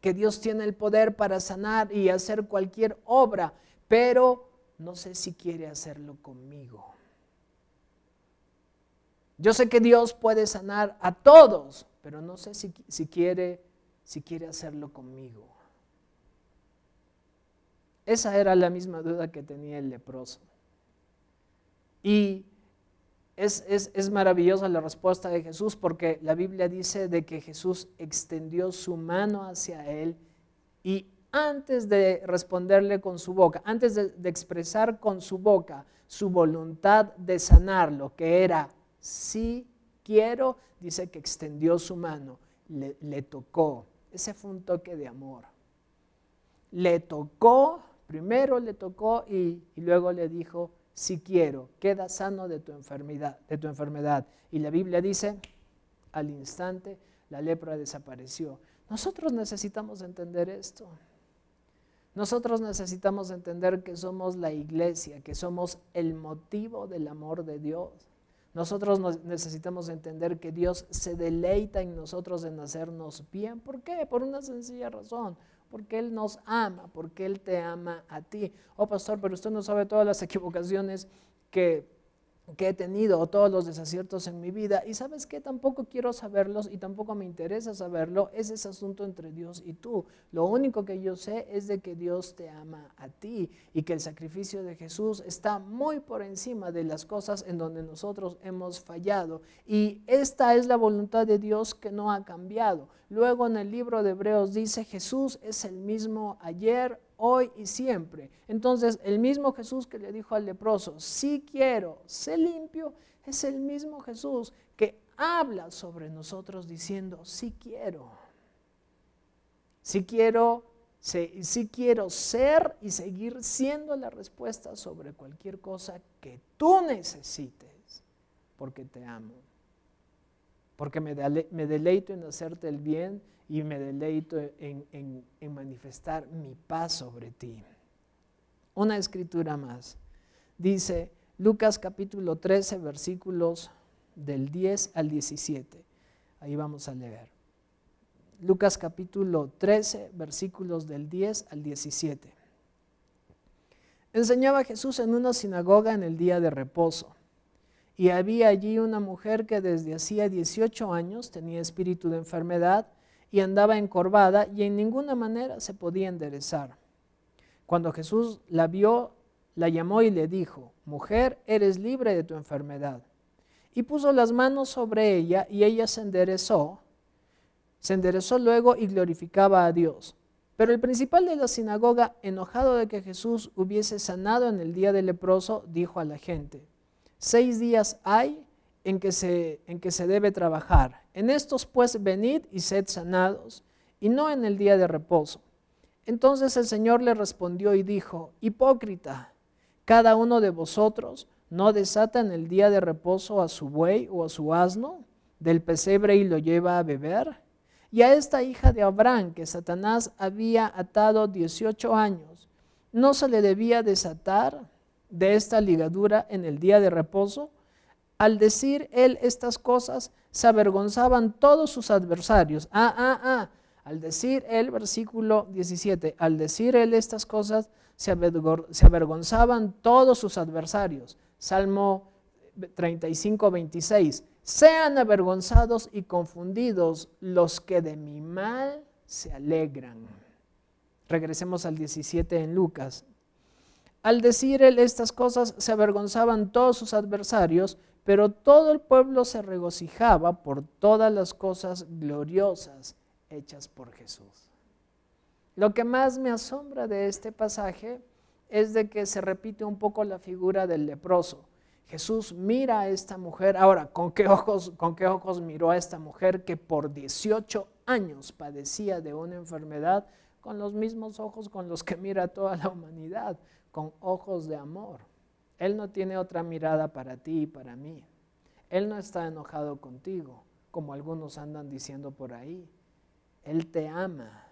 que 0.00 0.12
Dios 0.12 0.40
tiene 0.40 0.64
el 0.64 0.74
poder 0.74 1.14
para 1.14 1.38
sanar 1.38 1.92
y 1.92 2.08
hacer 2.08 2.48
cualquier 2.48 2.98
obra, 3.04 3.54
pero 3.86 4.48
no 4.76 4.96
sé 4.96 5.14
si 5.14 5.34
quiere 5.34 5.68
hacerlo 5.68 6.16
conmigo. 6.20 6.84
Yo 9.38 9.54
sé 9.54 9.68
que 9.68 9.78
Dios 9.78 10.14
puede 10.14 10.48
sanar 10.48 10.98
a 11.00 11.14
todos, 11.14 11.86
pero 12.02 12.20
no 12.20 12.36
sé 12.36 12.52
si, 12.54 12.72
quiere, 13.06 13.60
si 14.04 14.22
quiere 14.22 14.48
hacerlo 14.48 14.92
conmigo. 14.92 15.46
Esa 18.04 18.36
era 18.36 18.54
la 18.56 18.68
misma 18.68 19.00
duda 19.00 19.30
que 19.30 19.42
tenía 19.42 19.78
el 19.78 19.88
leproso. 19.88 20.40
Y 22.02 22.44
es, 23.36 23.64
es, 23.68 24.10
maravillosa 24.10 24.68
la 24.68 24.80
respuesta 24.80 25.28
de 25.28 25.42
Jesús 25.42 25.76
porque 25.76 26.18
la 26.22 26.34
Biblia 26.34 26.68
dice 26.68 27.08
de 27.08 27.24
que 27.24 27.40
Jesús 27.40 27.88
extendió 27.98 28.72
su 28.72 28.96
mano 28.96 29.44
hacia 29.44 29.88
él 29.88 30.16
y 30.82 31.06
antes 31.30 31.88
de 31.88 32.22
responderle 32.26 33.00
con 33.00 33.18
su 33.18 33.32
boca, 33.32 33.62
antes 33.64 33.94
de, 33.94 34.08
de 34.10 34.28
expresar 34.28 34.98
con 34.98 35.20
su 35.20 35.38
boca 35.38 35.86
su 36.06 36.28
voluntad 36.28 37.14
de 37.16 37.38
sanarlo, 37.38 38.14
que 38.14 38.44
era 38.44 38.68
sí 39.00 39.66
quiero, 40.02 40.56
dice 40.80 41.10
que 41.10 41.18
extendió 41.18 41.78
su 41.78 41.96
mano, 41.96 42.38
le, 42.68 43.22
tocó. 43.22 43.86
Ese 44.12 44.34
fue 44.34 44.50
un 44.50 44.62
toque 44.62 44.96
de 44.96 45.08
amor. 45.08 45.44
Le 46.70 47.00
tocó, 47.00 47.82
primero 48.06 48.60
le 48.60 48.74
tocó 48.74 49.24
y, 49.28 49.62
luego 49.76 50.12
le 50.12 50.28
dijo, 50.28 50.70
si 50.94 51.20
quiero, 51.20 51.68
queda 51.78 52.08
sano 52.08 52.48
de 52.48 52.60
tu 52.60 52.72
enfermedad, 52.72 53.38
de 53.48 53.58
tu 53.58 53.66
enfermedad. 53.68 54.26
Y 54.50 54.58
la 54.58 54.70
Biblia 54.70 55.00
dice, 55.00 55.38
al 56.12 56.30
instante 56.30 56.98
la 57.30 57.40
lepra 57.40 57.76
desapareció. 57.76 58.58
Nosotros 58.90 59.32
necesitamos 59.32 60.02
entender 60.02 60.50
esto. 60.50 60.86
Nosotros 62.14 62.60
necesitamos 62.60 63.30
entender 63.30 63.82
que 63.82 63.96
somos 63.96 64.36
la 64.36 64.52
iglesia, 64.52 65.22
que 65.22 65.34
somos 65.34 65.78
el 65.94 66.14
motivo 66.14 66.86
del 66.86 67.08
amor 67.08 67.44
de 67.44 67.58
Dios. 67.58 67.90
Nosotros 68.54 69.00
necesitamos 69.24 69.88
entender 69.88 70.38
que 70.38 70.52
Dios 70.52 70.86
se 70.90 71.14
deleita 71.14 71.80
en 71.80 71.96
nosotros 71.96 72.44
en 72.44 72.60
hacernos 72.60 73.24
bien. 73.32 73.60
¿Por 73.60 73.82
qué? 73.82 74.06
Por 74.06 74.22
una 74.22 74.42
sencilla 74.42 74.90
razón. 74.90 75.38
Porque 75.70 75.98
Él 75.98 76.12
nos 76.12 76.38
ama, 76.44 76.90
porque 76.92 77.24
Él 77.24 77.40
te 77.40 77.58
ama 77.58 78.04
a 78.08 78.20
ti. 78.20 78.52
Oh, 78.76 78.86
pastor, 78.86 79.18
pero 79.20 79.32
usted 79.32 79.50
no 79.50 79.62
sabe 79.62 79.86
todas 79.86 80.04
las 80.06 80.20
equivocaciones 80.22 81.08
que 81.50 81.88
que 82.56 82.68
he 82.68 82.74
tenido 82.74 83.20
o 83.20 83.28
todos 83.28 83.50
los 83.50 83.66
desaciertos 83.66 84.26
en 84.26 84.40
mi 84.40 84.50
vida. 84.50 84.82
Y 84.86 84.94
sabes 84.94 85.26
que 85.26 85.40
tampoco 85.40 85.84
quiero 85.84 86.12
saberlos 86.12 86.68
y 86.70 86.76
tampoco 86.76 87.14
me 87.14 87.24
interesa 87.24 87.74
saberlo. 87.74 88.30
Es 88.34 88.50
ese 88.50 88.68
asunto 88.68 89.04
entre 89.04 89.30
Dios 89.30 89.62
y 89.64 89.74
tú. 89.74 90.04
Lo 90.32 90.44
único 90.44 90.84
que 90.84 91.00
yo 91.00 91.16
sé 91.16 91.46
es 91.50 91.66
de 91.66 91.80
que 91.80 91.94
Dios 91.94 92.34
te 92.34 92.50
ama 92.50 92.92
a 92.96 93.08
ti 93.08 93.50
y 93.72 93.82
que 93.82 93.92
el 93.92 94.00
sacrificio 94.00 94.62
de 94.62 94.74
Jesús 94.74 95.22
está 95.26 95.58
muy 95.60 96.00
por 96.00 96.22
encima 96.22 96.72
de 96.72 96.84
las 96.84 97.06
cosas 97.06 97.44
en 97.46 97.58
donde 97.58 97.82
nosotros 97.82 98.36
hemos 98.42 98.80
fallado. 98.80 99.42
Y 99.66 100.02
esta 100.06 100.54
es 100.54 100.66
la 100.66 100.76
voluntad 100.76 101.26
de 101.26 101.38
Dios 101.38 101.74
que 101.74 101.92
no 101.92 102.12
ha 102.12 102.24
cambiado. 102.24 102.88
Luego 103.12 103.46
en 103.46 103.58
el 103.58 103.70
libro 103.70 104.02
de 104.02 104.12
Hebreos 104.12 104.54
dice, 104.54 104.86
Jesús 104.86 105.38
es 105.42 105.66
el 105.66 105.74
mismo 105.74 106.38
ayer, 106.40 106.98
hoy 107.18 107.52
y 107.56 107.66
siempre. 107.66 108.30
Entonces, 108.48 108.98
el 109.04 109.18
mismo 109.18 109.52
Jesús 109.52 109.86
que 109.86 109.98
le 109.98 110.12
dijo 110.12 110.34
al 110.34 110.46
leproso, 110.46 110.98
si 110.98 111.42
quiero, 111.42 111.98
sé 112.06 112.38
limpio, 112.38 112.94
es 113.26 113.44
el 113.44 113.60
mismo 113.60 114.00
Jesús 114.00 114.54
que 114.76 114.98
habla 115.18 115.70
sobre 115.70 116.08
nosotros 116.08 116.66
diciendo, 116.66 117.22
si 117.22 117.52
quiero. 117.52 118.08
Si 119.82 120.04
quiero, 120.04 120.64
si 120.98 121.68
quiero 121.70 122.08
ser 122.08 122.78
y 122.80 122.92
seguir 122.92 123.44
siendo 123.44 123.94
la 123.94 124.08
respuesta 124.08 124.74
sobre 124.74 125.12
cualquier 125.12 125.60
cosa 125.60 126.00
que 126.18 126.40
tú 126.56 126.80
necesites, 126.80 128.02
porque 128.56 128.86
te 128.86 129.04
amo. 129.04 129.34
Porque 130.82 130.98
me, 131.00 131.14
deleito 131.14 132.12
en 132.12 132.24
hacerte 132.24 132.68
el 132.68 132.78
bien 132.78 133.22
y 133.48 133.62
me 133.62 133.78
deleito 133.78 134.36
en, 134.58 135.24
manifestar 135.48 136.26
mi 136.26 136.56
paz 136.66 136.94
sobre 136.94 137.30
ti. 137.30 137.62
Una 138.74 138.96
escritura 138.96 139.56
más. 139.56 139.96
Dice 140.58 141.08
Lucas 141.38 141.78
capítulo 141.78 142.34
13, 142.34 142.78
versículos 142.78 143.70
del 144.16 144.50
10 144.50 144.90
al 144.94 145.08
17. 145.08 145.84
Ahí 146.40 146.56
vamos 146.56 146.88
a 146.88 146.96
leer. 146.96 147.28
Lucas 148.40 148.76
capítulo 148.76 149.52
13, 149.58 150.10
versículos 150.14 150.88
del 150.88 151.08
10 151.08 151.46
al 151.50 151.62
17. 151.62 152.28
Enseñaba 154.14 154.64
Jesús 154.64 154.98
en 154.98 155.14
una 155.14 155.32
sinagoga 155.32 155.92
en 155.92 156.02
el 156.02 156.16
día 156.16 156.40
de 156.40 156.50
reposo. 156.50 157.14
Y 157.96 158.08
había 158.10 158.48
allí 158.48 158.78
una 158.78 159.00
mujer 159.00 159.46
que 159.46 159.60
desde 159.60 159.94
hacía 159.94 160.28
18 160.28 160.92
años 160.92 161.30
tenía 161.30 161.60
espíritu 161.60 162.08
de 162.10 162.18
enfermedad 162.18 162.86
y 163.30 163.40
andaba 163.40 163.78
encorvada 163.78 164.46
y 164.54 164.62
en 164.62 164.76
ninguna 164.76 165.14
manera 165.14 165.60
se 165.60 165.74
podía 165.74 166.08
enderezar. 166.08 166.76
Cuando 167.66 167.92
Jesús 167.92 168.40
la 168.48 168.66
vio, 168.66 169.12
la 169.54 169.68
llamó 169.68 170.02
y 170.02 170.10
le 170.10 170.28
dijo, 170.28 170.72
Mujer, 170.84 171.38
eres 171.46 171.78
libre 171.78 172.14
de 172.14 172.24
tu 172.24 172.34
enfermedad. 172.34 173.02
Y 173.74 173.84
puso 173.84 174.12
las 174.12 174.32
manos 174.32 174.68
sobre 174.68 175.16
ella 175.16 175.46
y 175.50 175.64
ella 175.64 175.86
se 175.86 176.02
enderezó. 176.02 176.80
Se 177.80 177.94
enderezó 177.94 178.38
luego 178.38 178.76
y 178.76 178.86
glorificaba 178.86 179.64
a 179.64 179.72
Dios. 179.72 180.14
Pero 180.56 180.72
el 180.72 180.80
principal 180.80 181.24
de 181.24 181.36
la 181.36 181.48
sinagoga, 181.48 182.14
enojado 182.22 182.76
de 182.76 182.86
que 182.86 183.02
Jesús 183.02 183.50
hubiese 183.56 183.98
sanado 183.98 184.48
en 184.48 184.60
el 184.60 184.74
día 184.74 184.92
del 184.92 185.06
leproso, 185.06 185.64
dijo 185.66 185.98
a 185.98 186.04
la 186.04 186.18
gente, 186.18 186.66
Seis 187.24 187.60
días 187.60 188.00
hay 188.02 188.44
en 188.82 188.98
que 188.98 189.12
se, 189.12 189.60
en 189.68 189.78
que 189.78 189.92
se 189.92 190.08
debe 190.08 190.32
trabajar. 190.32 191.04
En 191.14 191.30
estos 191.30 191.66
pues 191.66 192.02
venid 192.02 192.42
y 192.50 192.58
sed 192.58 192.86
sanados, 192.88 193.62
y 194.00 194.08
no 194.08 194.28
en 194.28 194.44
el 194.44 194.58
día 194.58 194.76
de 194.76 194.88
reposo. 194.88 195.40
Entonces 196.04 196.56
el 196.56 196.66
Señor 196.66 197.00
le 197.00 197.14
respondió 197.14 197.74
y 197.74 197.84
dijo, 197.84 198.32
Hipócrita, 198.40 199.34
cada 199.84 200.16
uno 200.16 200.40
de 200.40 200.50
vosotros 200.50 201.28
no 201.48 201.72
desata 201.72 202.18
en 202.18 202.32
el 202.32 202.48
día 202.48 202.70
de 202.70 202.80
reposo 202.80 203.40
a 203.40 203.46
su 203.46 203.68
buey 203.68 204.08
o 204.10 204.24
a 204.24 204.28
su 204.28 204.52
asno 204.52 205.04
del 205.38 205.62
pesebre 205.62 206.16
y 206.16 206.24
lo 206.24 206.38
lleva 206.38 206.80
a 206.80 206.82
beber. 206.82 207.40
Y 207.92 208.02
a 208.02 208.14
esta 208.14 208.42
hija 208.42 208.72
de 208.72 208.82
Abraham 208.82 209.32
que 209.32 209.46
Satanás 209.46 210.10
había 210.18 210.72
atado 210.74 211.28
18 211.28 211.94
años, 211.94 212.48
¿no 212.90 213.14
se 213.14 213.28
le 213.28 213.42
debía 213.42 213.84
desatar 213.84 214.71
de 215.12 215.34
esta 215.36 215.60
ligadura 215.60 216.26
en 216.28 216.44
el 216.44 216.58
día 216.58 216.80
de 216.80 216.90
reposo? 216.90 217.50
Al 218.18 218.38
decir 218.38 218.88
él 218.92 219.18
estas 219.22 219.58
cosas, 219.58 220.10
se 220.30 220.48
avergonzaban 220.48 221.32
todos 221.32 221.70
sus 221.70 221.90
adversarios. 221.90 222.68
Ah, 222.72 222.92
ah, 222.96 223.20
ah, 223.22 223.50
Al 223.84 224.00
decir 224.00 224.44
el 224.48 224.70
versículo 224.70 225.46
17, 225.50 226.16
al 226.18 226.38
decir 226.38 226.74
él 226.74 226.94
estas 226.94 227.26
cosas, 227.26 227.68
se 227.96 228.10
avergonzaban 228.10 229.74
todos 229.82 230.18
sus 230.18 230.38
adversarios. 230.38 231.18
Salmo 231.38 232.12
35, 232.74 233.50
26. 233.50 234.24
Sean 234.42 234.98
avergonzados 234.98 235.88
y 235.92 236.02
confundidos 236.02 237.08
los 237.20 237.60
que 237.60 237.82
de 237.82 237.96
mi 237.96 238.20
mal 238.20 238.82
se 239.04 239.32
alegran. 239.32 240.06
Regresemos 241.08 241.66
al 241.66 241.76
17 241.76 242.38
en 242.38 242.54
Lucas. 242.54 243.04
Al 244.02 244.20
decir 244.20 244.62
él 244.62 244.78
estas 244.78 245.12
cosas, 245.12 245.54
se 245.58 245.72
avergonzaban 245.72 246.50
todos 246.50 246.76
sus 246.76 246.92
adversarios, 246.92 247.78
pero 248.04 248.30
todo 248.30 248.72
el 248.72 248.80
pueblo 248.80 249.24
se 249.24 249.42
regocijaba 249.42 250.42
por 250.42 250.64
todas 250.80 251.12
las 251.12 251.34
cosas 251.34 251.86
gloriosas 251.88 252.96
hechas 253.30 253.68
por 253.68 253.92
Jesús. 253.92 254.50
Lo 255.54 255.72
que 255.72 255.84
más 255.84 256.18
me 256.18 256.30
asombra 256.30 256.88
de 256.88 257.06
este 257.06 257.30
pasaje 257.30 258.00
es 258.48 258.74
de 258.74 258.88
que 258.88 259.06
se 259.06 259.20
repite 259.20 259.64
un 259.64 259.78
poco 259.78 260.02
la 260.04 260.18
figura 260.18 260.66
del 260.66 260.86
leproso. 260.86 261.44
Jesús 261.86 262.32
mira 262.32 262.80
a 262.80 262.88
esta 262.88 263.18
mujer, 263.18 263.56
ahora, 263.56 263.86
¿con 263.86 264.12
qué 264.12 264.26
ojos, 264.26 264.72
con 264.76 264.96
qué 264.96 265.06
ojos 265.06 265.40
miró 265.40 265.70
a 265.70 265.76
esta 265.76 265.98
mujer 265.98 266.44
que 266.44 266.56
por 266.56 266.92
18 266.92 267.68
años 267.86 268.32
padecía 268.32 269.00
de 269.00 269.14
una 269.14 269.36
enfermedad? 269.36 270.06
Con 270.40 270.58
los 270.58 270.72
mismos 270.72 271.20
ojos 271.20 271.48
con 271.48 271.68
los 271.68 271.84
que 271.84 271.96
mira 271.96 272.28
toda 272.28 272.56
la 272.56 272.68
humanidad, 272.68 273.38
con 273.72 273.92
ojos 274.00 274.46
de 274.46 274.56
amor. 274.56 275.00
Él 275.58 275.76
no 275.76 275.90
tiene 275.90 276.16
otra 276.16 276.42
mirada 276.42 276.88
para 276.88 277.16
ti 277.16 277.42
y 277.42 277.46
para 277.46 277.74
mí. 277.74 278.04
Él 278.70 278.88
no 278.88 278.98
está 278.98 279.26
enojado 279.26 279.80
contigo, 279.80 280.44
como 280.70 280.92
algunos 280.92 281.38
andan 281.38 281.68
diciendo 281.68 282.12
por 282.12 282.32
ahí. 282.32 282.68
Él 283.42 283.70
te 283.70 283.88
ama. 283.88 284.46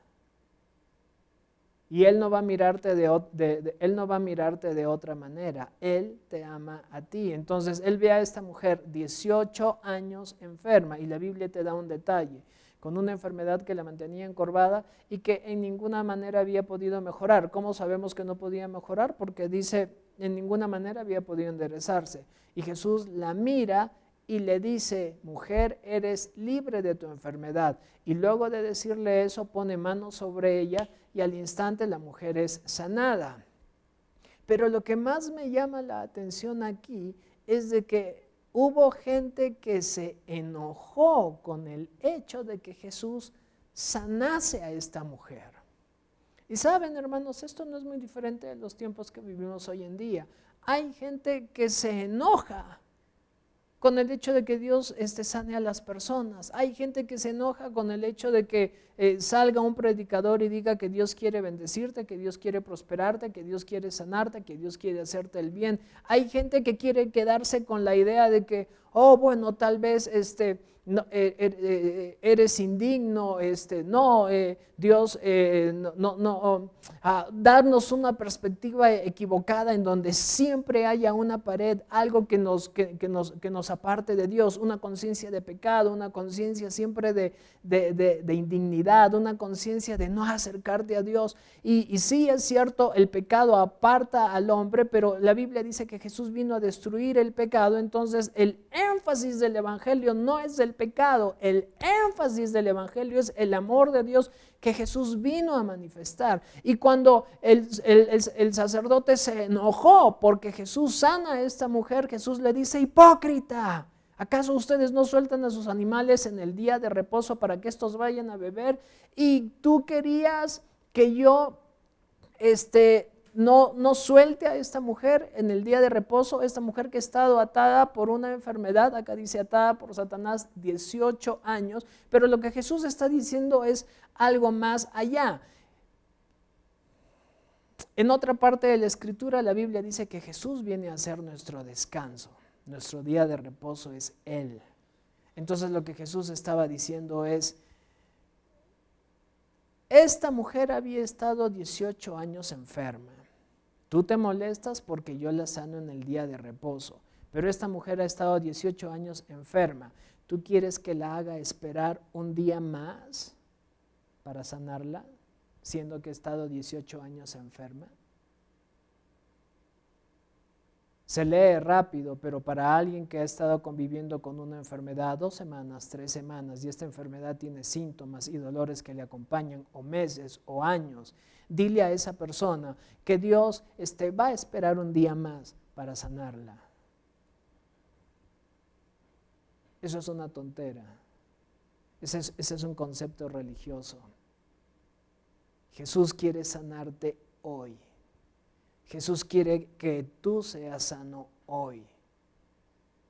Y 1.88 2.04
Él 2.04 2.18
no 2.18 2.30
va 2.30 2.38
a 2.38 2.42
mirarte 2.42 2.94
de, 2.94 3.76
Él 3.80 3.96
no 3.96 4.06
va 4.06 4.16
a 4.16 4.20
mirarte 4.20 4.74
de 4.74 4.86
otra 4.86 5.14
manera. 5.14 5.72
Él 5.80 6.20
te 6.28 6.44
ama 6.44 6.84
a 6.90 7.02
ti. 7.02 7.32
Entonces 7.32 7.82
Él 7.84 7.98
ve 7.98 8.12
a 8.12 8.20
esta 8.20 8.42
mujer 8.42 8.84
18 8.86 9.80
años 9.82 10.36
enferma 10.40 10.98
y 10.98 11.06
la 11.06 11.18
Biblia 11.18 11.50
te 11.50 11.64
da 11.64 11.74
un 11.74 11.88
detalle 11.88 12.42
con 12.80 12.96
una 12.96 13.12
enfermedad 13.12 13.62
que 13.62 13.74
la 13.74 13.84
mantenía 13.84 14.24
encorvada 14.24 14.84
y 15.08 15.18
que 15.18 15.42
en 15.44 15.60
ninguna 15.60 16.02
manera 16.02 16.40
había 16.40 16.62
podido 16.62 17.00
mejorar. 17.00 17.50
¿Cómo 17.50 17.74
sabemos 17.74 18.14
que 18.14 18.24
no 18.24 18.36
podía 18.36 18.66
mejorar? 18.68 19.16
Porque 19.16 19.48
dice, 19.48 19.90
en 20.18 20.34
ninguna 20.34 20.66
manera 20.66 21.02
había 21.02 21.20
podido 21.20 21.50
enderezarse. 21.50 22.24
Y 22.54 22.62
Jesús 22.62 23.06
la 23.08 23.34
mira 23.34 23.92
y 24.26 24.38
le 24.38 24.60
dice, 24.60 25.18
mujer, 25.22 25.78
eres 25.82 26.32
libre 26.36 26.82
de 26.82 26.94
tu 26.94 27.06
enfermedad. 27.06 27.78
Y 28.04 28.14
luego 28.14 28.48
de 28.48 28.62
decirle 28.62 29.24
eso, 29.24 29.44
pone 29.44 29.76
manos 29.76 30.14
sobre 30.14 30.60
ella 30.60 30.88
y 31.12 31.20
al 31.20 31.34
instante 31.34 31.86
la 31.86 31.98
mujer 31.98 32.38
es 32.38 32.62
sanada. 32.64 33.44
Pero 34.46 34.68
lo 34.68 34.82
que 34.82 34.96
más 34.96 35.30
me 35.30 35.50
llama 35.50 35.82
la 35.82 36.00
atención 36.00 36.62
aquí 36.62 37.14
es 37.46 37.70
de 37.70 37.84
que 37.84 38.29
hubo 38.52 38.90
gente 38.90 39.56
que 39.56 39.82
se 39.82 40.16
enojó 40.26 41.40
con 41.42 41.66
el 41.66 41.88
hecho 42.00 42.44
de 42.44 42.58
que 42.58 42.74
Jesús 42.74 43.32
sanase 43.72 44.62
a 44.62 44.70
esta 44.70 45.04
mujer. 45.04 45.50
Y 46.48 46.56
saben, 46.56 46.96
hermanos, 46.96 47.42
esto 47.42 47.64
no 47.64 47.76
es 47.76 47.84
muy 47.84 47.98
diferente 47.98 48.48
de 48.48 48.56
los 48.56 48.76
tiempos 48.76 49.12
que 49.12 49.20
vivimos 49.20 49.68
hoy 49.68 49.84
en 49.84 49.96
día. 49.96 50.26
Hay 50.62 50.92
gente 50.92 51.48
que 51.52 51.68
se 51.68 52.02
enoja 52.02 52.80
con 53.80 53.98
el 53.98 54.10
hecho 54.10 54.34
de 54.34 54.44
que 54.44 54.58
Dios 54.58 54.94
este, 54.98 55.24
sane 55.24 55.56
a 55.56 55.60
las 55.60 55.80
personas. 55.80 56.52
Hay 56.54 56.74
gente 56.74 57.06
que 57.06 57.16
se 57.16 57.30
enoja 57.30 57.70
con 57.70 57.90
el 57.90 58.04
hecho 58.04 58.30
de 58.30 58.46
que 58.46 58.74
eh, 58.98 59.22
salga 59.22 59.62
un 59.62 59.74
predicador 59.74 60.42
y 60.42 60.50
diga 60.50 60.76
que 60.76 60.90
Dios 60.90 61.14
quiere 61.14 61.40
bendecirte, 61.40 62.04
que 62.04 62.18
Dios 62.18 62.36
quiere 62.36 62.60
prosperarte, 62.60 63.32
que 63.32 63.42
Dios 63.42 63.64
quiere 63.64 63.90
sanarte, 63.90 64.42
que 64.42 64.58
Dios 64.58 64.76
quiere 64.76 65.00
hacerte 65.00 65.40
el 65.40 65.50
bien. 65.50 65.80
Hay 66.04 66.28
gente 66.28 66.62
que 66.62 66.76
quiere 66.76 67.10
quedarse 67.10 67.64
con 67.64 67.86
la 67.86 67.96
idea 67.96 68.28
de 68.28 68.44
que, 68.44 68.68
oh, 68.92 69.16
bueno, 69.16 69.54
tal 69.54 69.78
vez 69.78 70.06
este, 70.08 70.60
no, 70.86 71.04
eh, 71.10 71.36
er, 71.38 71.56
eh, 71.60 72.18
eres 72.22 72.58
indigno, 72.58 73.38
este, 73.38 73.84
no, 73.84 74.28
eh, 74.28 74.58
Dios, 74.76 75.18
no, 75.74 76.16
no, 76.16 76.70
ah, 77.02 77.28
darnos 77.30 77.92
una 77.92 78.14
perspectiva 78.14 78.90
equivocada 78.90 79.74
en 79.74 79.84
donde 79.84 80.14
siempre 80.14 80.86
haya 80.86 81.12
una 81.12 81.36
pared, 81.36 81.82
algo 81.90 82.26
que 82.26 82.38
nos, 82.38 82.70
que, 82.70 82.96
nos, 83.06 83.32
que 83.32 83.50
nos 83.50 83.68
aparte 83.68 84.16
de 84.16 84.26
Dios, 84.26 84.56
una 84.56 84.78
conciencia 84.78 85.30
de 85.30 85.42
pecado, 85.42 85.92
una 85.92 86.08
conciencia 86.08 86.70
siempre 86.70 87.12
de, 87.12 87.34
de, 87.62 88.22
de, 88.24 88.34
indignidad, 88.34 89.12
una 89.12 89.36
conciencia 89.36 89.98
de 89.98 90.08
no 90.08 90.24
acercarte 90.24 90.96
a 90.96 91.02
Dios. 91.02 91.36
Y, 91.62 91.86
y 91.94 91.98
sí 91.98 92.30
es 92.30 92.42
cierto, 92.42 92.94
el 92.94 93.10
pecado 93.10 93.56
aparta 93.56 94.32
al 94.32 94.48
hombre, 94.48 94.86
pero 94.86 95.18
la 95.18 95.34
Biblia 95.34 95.62
dice 95.62 95.86
que 95.86 95.98
Jesús 95.98 96.32
vino 96.32 96.54
a 96.54 96.60
destruir 96.60 97.18
el 97.18 97.34
pecado, 97.34 97.76
entonces 97.76 98.32
el 98.34 98.58
énfasis 98.70 99.40
del 99.40 99.56
Evangelio 99.56 100.14
no 100.14 100.38
es 100.38 100.58
el 100.58 100.69
pecado, 100.74 101.36
el 101.40 101.68
énfasis 102.06 102.52
del 102.52 102.68
Evangelio 102.68 103.18
es 103.18 103.32
el 103.36 103.54
amor 103.54 103.92
de 103.92 104.02
Dios 104.02 104.30
que 104.60 104.74
Jesús 104.74 105.22
vino 105.22 105.56
a 105.56 105.62
manifestar. 105.62 106.42
Y 106.62 106.76
cuando 106.76 107.26
el, 107.42 107.68
el, 107.84 108.54
sacerdote 108.54 109.16
se 109.16 109.44
enojó 109.44 110.18
porque 110.20 110.52
Jesús 110.52 110.96
sana 110.96 111.32
a 111.32 111.40
esta 111.42 111.68
mujer, 111.68 112.08
Jesús 112.08 112.40
le 112.40 112.52
dice, 112.52 112.80
hipócrita, 112.80 113.86
¿acaso 114.16 114.52
ustedes 114.52 114.92
no 114.92 115.04
sueltan 115.04 115.44
a 115.44 115.50
sus 115.50 115.66
animales 115.66 116.26
en 116.26 116.38
el 116.38 116.54
día 116.54 116.78
de 116.78 116.90
reposo 116.90 117.36
para 117.36 117.60
que 117.60 117.68
estos 117.68 117.96
vayan 117.96 118.30
a 118.30 118.36
beber? 118.36 118.80
Y 119.16 119.48
tú 119.62 119.86
querías 119.86 120.62
que 120.92 121.14
yo 121.14 121.58
este, 122.38 123.10
no, 123.40 123.94
suelte 123.94 124.46
a 124.46 124.56
esta 124.56 124.80
mujer 124.80 125.32
en 125.34 125.50
el 125.50 125.64
día 125.64 125.80
de 125.80 125.88
reposo, 125.88 126.42
esta 126.42 126.60
mujer 126.60 126.90
que 126.90 126.98
ha 126.98 127.00
estado 127.00 127.40
atada 127.40 127.94
por 127.94 128.10
una 128.10 128.32
enfermedad, 128.32 128.94
acá 128.94 129.16
dice 129.16 129.40
atada 129.40 129.78
por 129.78 129.94
Satanás 129.94 130.48
18 130.56 131.40
años, 131.42 131.86
pero 132.10 132.26
lo 132.26 132.38
que 132.40 132.50
Jesús 132.50 132.84
está 132.84 133.08
diciendo 133.08 133.64
es 133.64 133.86
algo 134.14 134.52
más 134.52 134.88
allá. 134.92 135.40
En 137.96 138.10
otra 138.10 138.34
parte 138.34 138.66
de 138.66 138.76
la 138.76 138.86
escritura 138.86 139.40
la 139.40 139.54
Biblia 139.54 139.80
dice 139.80 140.06
que 140.06 140.20
Jesús 140.20 140.62
viene 140.62 140.90
a 140.90 140.98
ser 140.98 141.22
nuestro 141.22 141.64
descanso, 141.64 142.30
nuestro 142.66 143.02
día 143.02 143.26
de 143.26 143.38
reposo 143.38 143.92
es 143.92 144.12
Él. 144.26 144.60
Entonces 145.34 145.70
lo 145.70 145.82
que 145.82 145.94
Jesús 145.94 146.28
estaba 146.28 146.68
diciendo 146.68 147.24
es, 147.24 147.56
esta 149.88 150.30
mujer 150.30 150.70
había 150.72 151.02
estado 151.02 151.48
18 151.48 152.18
años 152.18 152.52
enferma. 152.52 153.19
Tú 153.90 154.04
te 154.04 154.16
molestas 154.16 154.80
porque 154.80 155.18
yo 155.18 155.32
la 155.32 155.48
sano 155.48 155.78
en 155.78 155.90
el 155.90 156.04
día 156.04 156.24
de 156.28 156.36
reposo, 156.36 157.00
pero 157.32 157.50
esta 157.50 157.66
mujer 157.66 158.00
ha 158.00 158.04
estado 158.04 158.38
18 158.38 158.88
años 158.88 159.24
enferma. 159.28 159.90
¿Tú 160.28 160.44
quieres 160.44 160.78
que 160.78 160.94
la 160.94 161.16
haga 161.16 161.38
esperar 161.38 162.00
un 162.12 162.36
día 162.36 162.60
más 162.60 163.34
para 164.22 164.44
sanarla, 164.44 165.04
siendo 165.62 166.00
que 166.00 166.10
ha 166.10 166.12
estado 166.12 166.48
18 166.48 167.02
años 167.02 167.34
enferma? 167.34 167.88
Se 171.10 171.24
lee 171.24 171.58
rápido, 171.58 172.14
pero 172.14 172.38
para 172.38 172.76
alguien 172.76 173.04
que 173.04 173.18
ha 173.18 173.24
estado 173.24 173.60
conviviendo 173.60 174.22
con 174.22 174.38
una 174.38 174.58
enfermedad 174.58 175.18
dos 175.18 175.34
semanas, 175.34 175.88
tres 175.88 176.12
semanas, 176.12 176.62
y 176.62 176.68
esta 176.68 176.84
enfermedad 176.84 177.36
tiene 177.36 177.64
síntomas 177.64 178.28
y 178.28 178.36
dolores 178.36 178.80
que 178.80 178.94
le 178.94 179.02
acompañan, 179.02 179.66
o 179.72 179.82
meses 179.82 180.40
o 180.46 180.62
años, 180.62 181.12
dile 181.48 181.82
a 181.82 181.90
esa 181.90 182.12
persona 182.12 182.76
que 183.02 183.18
Dios 183.18 183.64
este, 183.76 184.12
va 184.12 184.26
a 184.26 184.32
esperar 184.32 184.78
un 184.78 184.92
día 184.92 185.16
más 185.16 185.56
para 185.74 185.96
sanarla. 185.96 186.62
Eso 189.82 189.98
es 189.98 190.06
una 190.06 190.28
tontera. 190.28 190.96
Ese 192.00 192.18
es, 192.18 192.34
ese 192.38 192.54
es 192.54 192.62
un 192.62 192.76
concepto 192.76 193.28
religioso. 193.28 193.98
Jesús 195.72 196.14
quiere 196.14 196.44
sanarte 196.44 197.18
hoy. 197.42 197.76
Jesús 198.90 199.24
quiere 199.24 199.68
que 199.78 200.02
tú 200.20 200.42
seas 200.42 200.82
sano 200.82 201.28
hoy. 201.46 201.86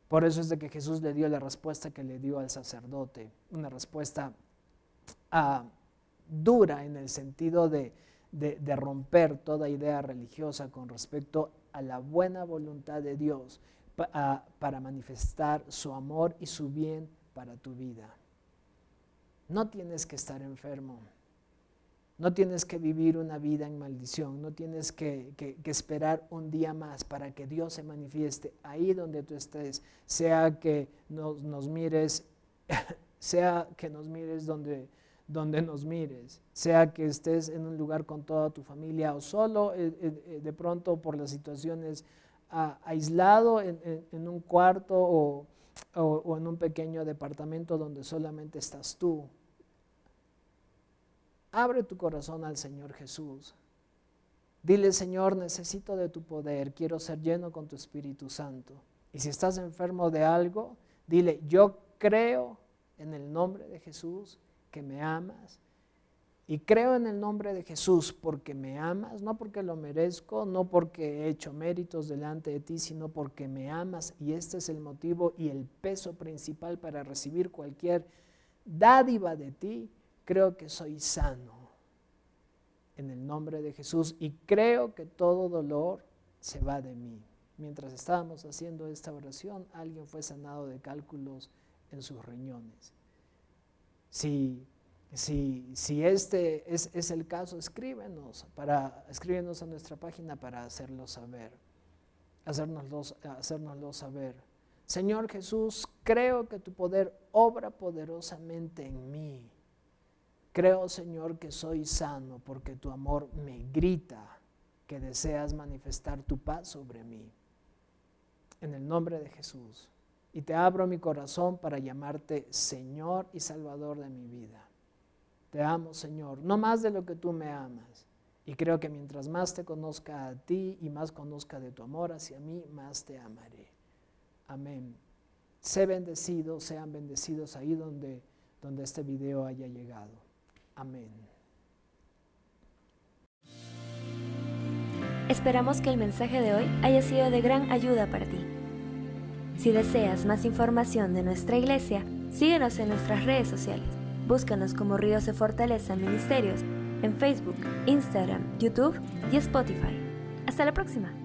Por 0.09 0.25
eso 0.25 0.43
es 0.43 0.51
de 0.51 0.59
que 0.59 0.69
Jesús 0.69 1.01
le 1.01 1.15
dio 1.15 1.27
la 1.29 1.41
respuesta 1.41 1.91
que 1.91 2.05
le 2.05 2.19
dio 2.19 2.39
al 2.39 2.51
sacerdote, 2.51 3.33
una 3.51 3.71
respuesta 3.71 4.35
ah, 5.31 5.65
dura 6.29 6.85
en 6.85 6.97
el 6.97 7.09
sentido 7.09 7.71
de, 7.71 7.95
de, 8.31 8.77
romper 8.77 9.39
toda 9.39 9.71
idea 9.71 10.03
religiosa 10.03 10.71
con 10.71 10.87
respecto 10.89 11.51
a 11.73 11.81
la 11.81 11.99
buena 11.99 12.45
voluntad 12.45 13.01
de 13.01 13.17
Dios 13.17 13.61
para 13.97 14.81
manifestar 14.81 15.65
su 15.69 15.95
amor 15.95 16.37
y 16.41 16.47
su 16.47 16.69
bien 16.69 17.09
para 17.33 17.57
tu 17.57 17.75
vida. 17.75 18.15
No 19.49 19.69
tienes 19.69 20.05
que 20.05 20.17
estar 20.17 20.43
enfermo. 20.43 21.01
No 22.21 22.35
tienes 22.35 22.67
que 22.67 22.77
vivir 22.77 23.17
una 23.17 23.39
vida 23.39 23.67
en 23.67 23.79
maldición, 23.79 24.43
no 24.43 24.53
tienes 24.53 24.93
que, 24.93 25.33
esperar 25.65 26.27
un 26.29 26.51
día 26.51 26.75
más 26.75 27.03
para 27.03 27.33
que 27.33 27.47
Dios 27.47 27.73
se 27.73 27.83
manifieste 27.83 28.53
ahí 28.63 28.93
donde 28.93 29.23
tú 29.23 29.35
estés, 29.35 29.83
sea 30.05 30.61
que 30.61 30.89
nos, 31.09 31.67
mires, 31.67 32.27
sea 33.19 33.67
que 33.79 33.89
nos 33.89 34.07
mires 34.07 34.45
donde, 34.45 34.87
donde 35.29 35.63
nos 35.63 35.87
mires, 35.87 36.43
sea 36.53 36.93
que 36.93 37.07
estés 37.07 37.49
en 37.49 37.67
un 37.67 37.79
lugar 37.79 38.05
con 38.05 38.23
toda 38.23 38.51
tu 38.51 38.63
familia 38.63 39.15
o 39.15 39.23
solo, 39.23 39.73
eh, 39.73 39.87
eh, 40.03 40.23
eh, 40.27 40.41
de 40.45 40.53
pronto 40.53 40.99
por 40.99 41.17
las 41.17 41.31
situaciones 41.31 42.05
aislado 42.85 43.63
en, 43.63 44.29
un 44.29 44.41
cuarto 44.41 44.95
o, 44.95 45.47
o 45.95 46.37
en 46.37 46.47
un 46.47 46.59
pequeño 46.59 47.07
departamento 47.07 47.79
donde 47.79 48.05
solamente 48.05 48.59
estás 48.59 48.97
tú. 48.97 49.25
Abre 51.53 51.83
tu 51.83 51.97
corazón 51.97 52.45
al 52.45 52.57
Señor 52.57 52.93
Jesús. 52.93 53.55
Dile, 54.63 54.93
Señor, 54.93 55.37
necesito 55.37 55.97
de 55.97 56.09
tu 56.09 56.23
poder, 56.23 56.75
quiero 56.75 57.01
ser 57.01 57.21
lleno 57.21 57.51
con 57.51 57.67
tu 57.67 57.77
Espíritu 57.77 58.29
Santo. 58.29 58.75
Y 59.13 59.19
si 59.19 59.29
estás 59.31 59.59
enfermo 59.59 60.11
de 60.11 60.25
algo, 60.25 60.77
dile, 61.07 61.41
yo 61.49 61.79
creo 61.99 62.59
en 62.99 63.15
el 63.15 63.33
nombre 63.33 63.67
de 63.69 63.81
Jesús 63.81 64.39
que 64.71 64.83
me 64.83 65.03
amas. 65.03 65.59
Y 66.47 66.59
creo 66.59 66.97
en 66.97 67.07
el 67.07 67.21
nombre 67.21 67.55
de 67.55 67.63
Jesús 67.63 68.13
porque 68.13 68.55
me 68.55 68.79
amas, 68.79 69.23
no 69.23 69.37
porque 69.37 69.63
lo 69.63 69.77
merezco, 69.77 70.45
no 70.45 70.69
porque 70.69 71.23
he 71.25 71.29
hecho 71.29 71.53
méritos 71.53 72.09
delante 72.09 72.51
de 72.51 72.59
ti, 72.59 72.79
sino 72.79 73.09
porque 73.09 73.47
me 73.47 73.71
amas. 73.71 74.15
Y 74.19 74.33
este 74.33 74.59
es 74.59 74.69
el 74.69 74.81
motivo 74.81 75.33
y 75.39 75.49
el 75.49 75.65
peso 75.81 76.15
principal 76.15 76.77
para 76.79 77.05
recibir 77.05 77.53
cualquier 77.53 78.05
dádiva 78.65 79.37
de 79.37 79.53
ti. 79.53 79.91
Creo 80.31 80.57
que 80.57 80.69
soy 80.69 81.01
sano 81.01 81.73
en 82.97 83.11
el 83.11 83.27
nombre 83.27 83.63
de 83.63 83.73
Jesús 83.73 84.15
y 84.21 84.31
creo 84.47 84.95
que 84.95 85.05
todo 85.05 85.49
dolor 85.49 86.05
se 86.39 86.61
va 86.61 86.81
de 86.81 86.95
mí. 86.95 87.21
Mientras 87.57 87.93
estábamos 87.93 88.45
haciendo 88.45 88.87
esta 88.87 89.13
oración, 89.13 89.67
alguien 89.73 90.07
fue 90.07 90.23
sanado 90.23 90.69
de 90.69 90.79
cálculos 90.79 91.51
en 91.91 92.01
sus 92.01 92.25
riñones. 92.25 92.93
Si, 94.09 94.65
si, 95.13 95.69
si 95.75 96.05
este 96.05 96.73
es, 96.73 97.11
el 97.11 97.27
caso, 97.27 97.59
escríbenos, 97.59 98.47
para, 98.55 99.05
escríbenos 99.09 99.65
a 99.65 99.67
nuestra 99.67 99.97
página 99.97 100.37
para 100.37 100.65
hacerlo 100.65 101.09
saber, 101.09 101.51
hacernoslo, 102.45 103.93
saber. 103.93 104.37
Señor 104.87 105.29
Jesús, 105.29 105.89
creo 106.05 106.49
que 106.49 106.61
tu 106.61 106.73
poder 106.73 107.19
obra 107.33 107.71
poderosamente 107.71 108.87
en 108.87 109.11
mí. 109.11 109.51
Creo, 110.53 110.89
Señor, 110.89 111.39
que 111.39 111.53
soy 111.53 111.85
sano 111.85 112.41
porque 112.45 112.77
tu 112.77 112.91
amor 112.91 113.29
me 113.35 113.67
grita 113.73 114.39
que 114.87 114.99
deseas 114.99 115.55
manifestar 115.55 116.23
tu 116.23 116.39
paz 116.39 116.69
sobre 116.69 117.05
mí. 117.05 117.31
En 118.61 118.75
el 118.75 118.87
nombre 118.87 119.21
de 119.21 119.31
Jesús 119.31 119.89
y 120.33 120.43
te 120.43 120.55
abro 120.55 120.87
mi 120.87 120.99
corazón 120.99 121.59
para 121.59 121.79
llamarte 121.79 122.47
Señor 122.51 123.29
y 123.33 123.41
Salvador 123.41 123.99
de 123.99 124.09
mi 124.09 124.27
vida. 124.27 124.65
Te 125.51 125.63
amo, 125.63 125.93
Señor, 125.95 126.39
no 126.39 126.57
más 126.57 126.83
de 126.83 126.91
lo 126.91 127.05
que 127.05 127.17
tú 127.17 127.33
me 127.33 127.51
amas. 127.51 128.07
Y 128.47 128.55
creo 128.55 128.81
que 128.81 128.89
mientras 128.89 129.29
más 129.29 129.55
te 129.55 129.65
conozca 129.65 130.29
a 130.29 130.35
ti 130.35 130.79
y 130.81 130.89
más 130.91 131.13
conozca 131.13 131.61
de 131.61 131.73
tu 131.73 131.83
amor 131.83 132.13
hacia 132.13 132.39
mí, 132.41 132.65
más 132.73 133.05
te 133.05 133.19
amaré. 133.19 133.69
Amén. 134.47 134.97
Sé 135.61 135.87
bendecido, 135.87 136.59
sean 136.61 136.93
bendecidos 136.93 137.57
ahí 137.57 137.75
donde, 137.75 138.23
donde 138.63 138.83
este 138.83 139.03
video 139.03 139.45
haya 139.45 139.67
llegado. 139.67 140.30
Amén. 140.81 141.11
Esperamos 145.29 145.83
que 145.83 145.91
el 145.91 145.99
mensaje 145.99 146.41
de 146.41 146.55
hoy 146.55 146.65
haya 146.83 147.03
sido 147.03 147.31
de 147.31 147.43
gran 147.43 147.71
ayuda 147.71 148.07
para 148.07 148.25
ti. 148.25 148.39
Si 149.59 149.73
deseas 149.73 150.25
más 150.25 150.47
información 150.47 151.13
de 151.13 151.23
nuestra 151.23 151.59
iglesia, 151.59 152.03
síguenos 152.31 152.79
en 152.79 152.89
nuestras 152.89 153.27
redes 153.27 153.49
sociales. 153.49 153.91
Búscanos 154.27 154.73
como 154.73 154.97
Ríos 154.97 155.27
de 155.27 155.35
Fortaleza 155.35 155.97
Ministerios 155.97 156.63
en 157.03 157.15
Facebook, 157.19 157.57
Instagram, 157.85 158.59
YouTube 158.59 158.99
y 159.31 159.37
Spotify. 159.37 160.01
Hasta 160.47 160.65
la 160.65 160.73
próxima. 160.73 161.20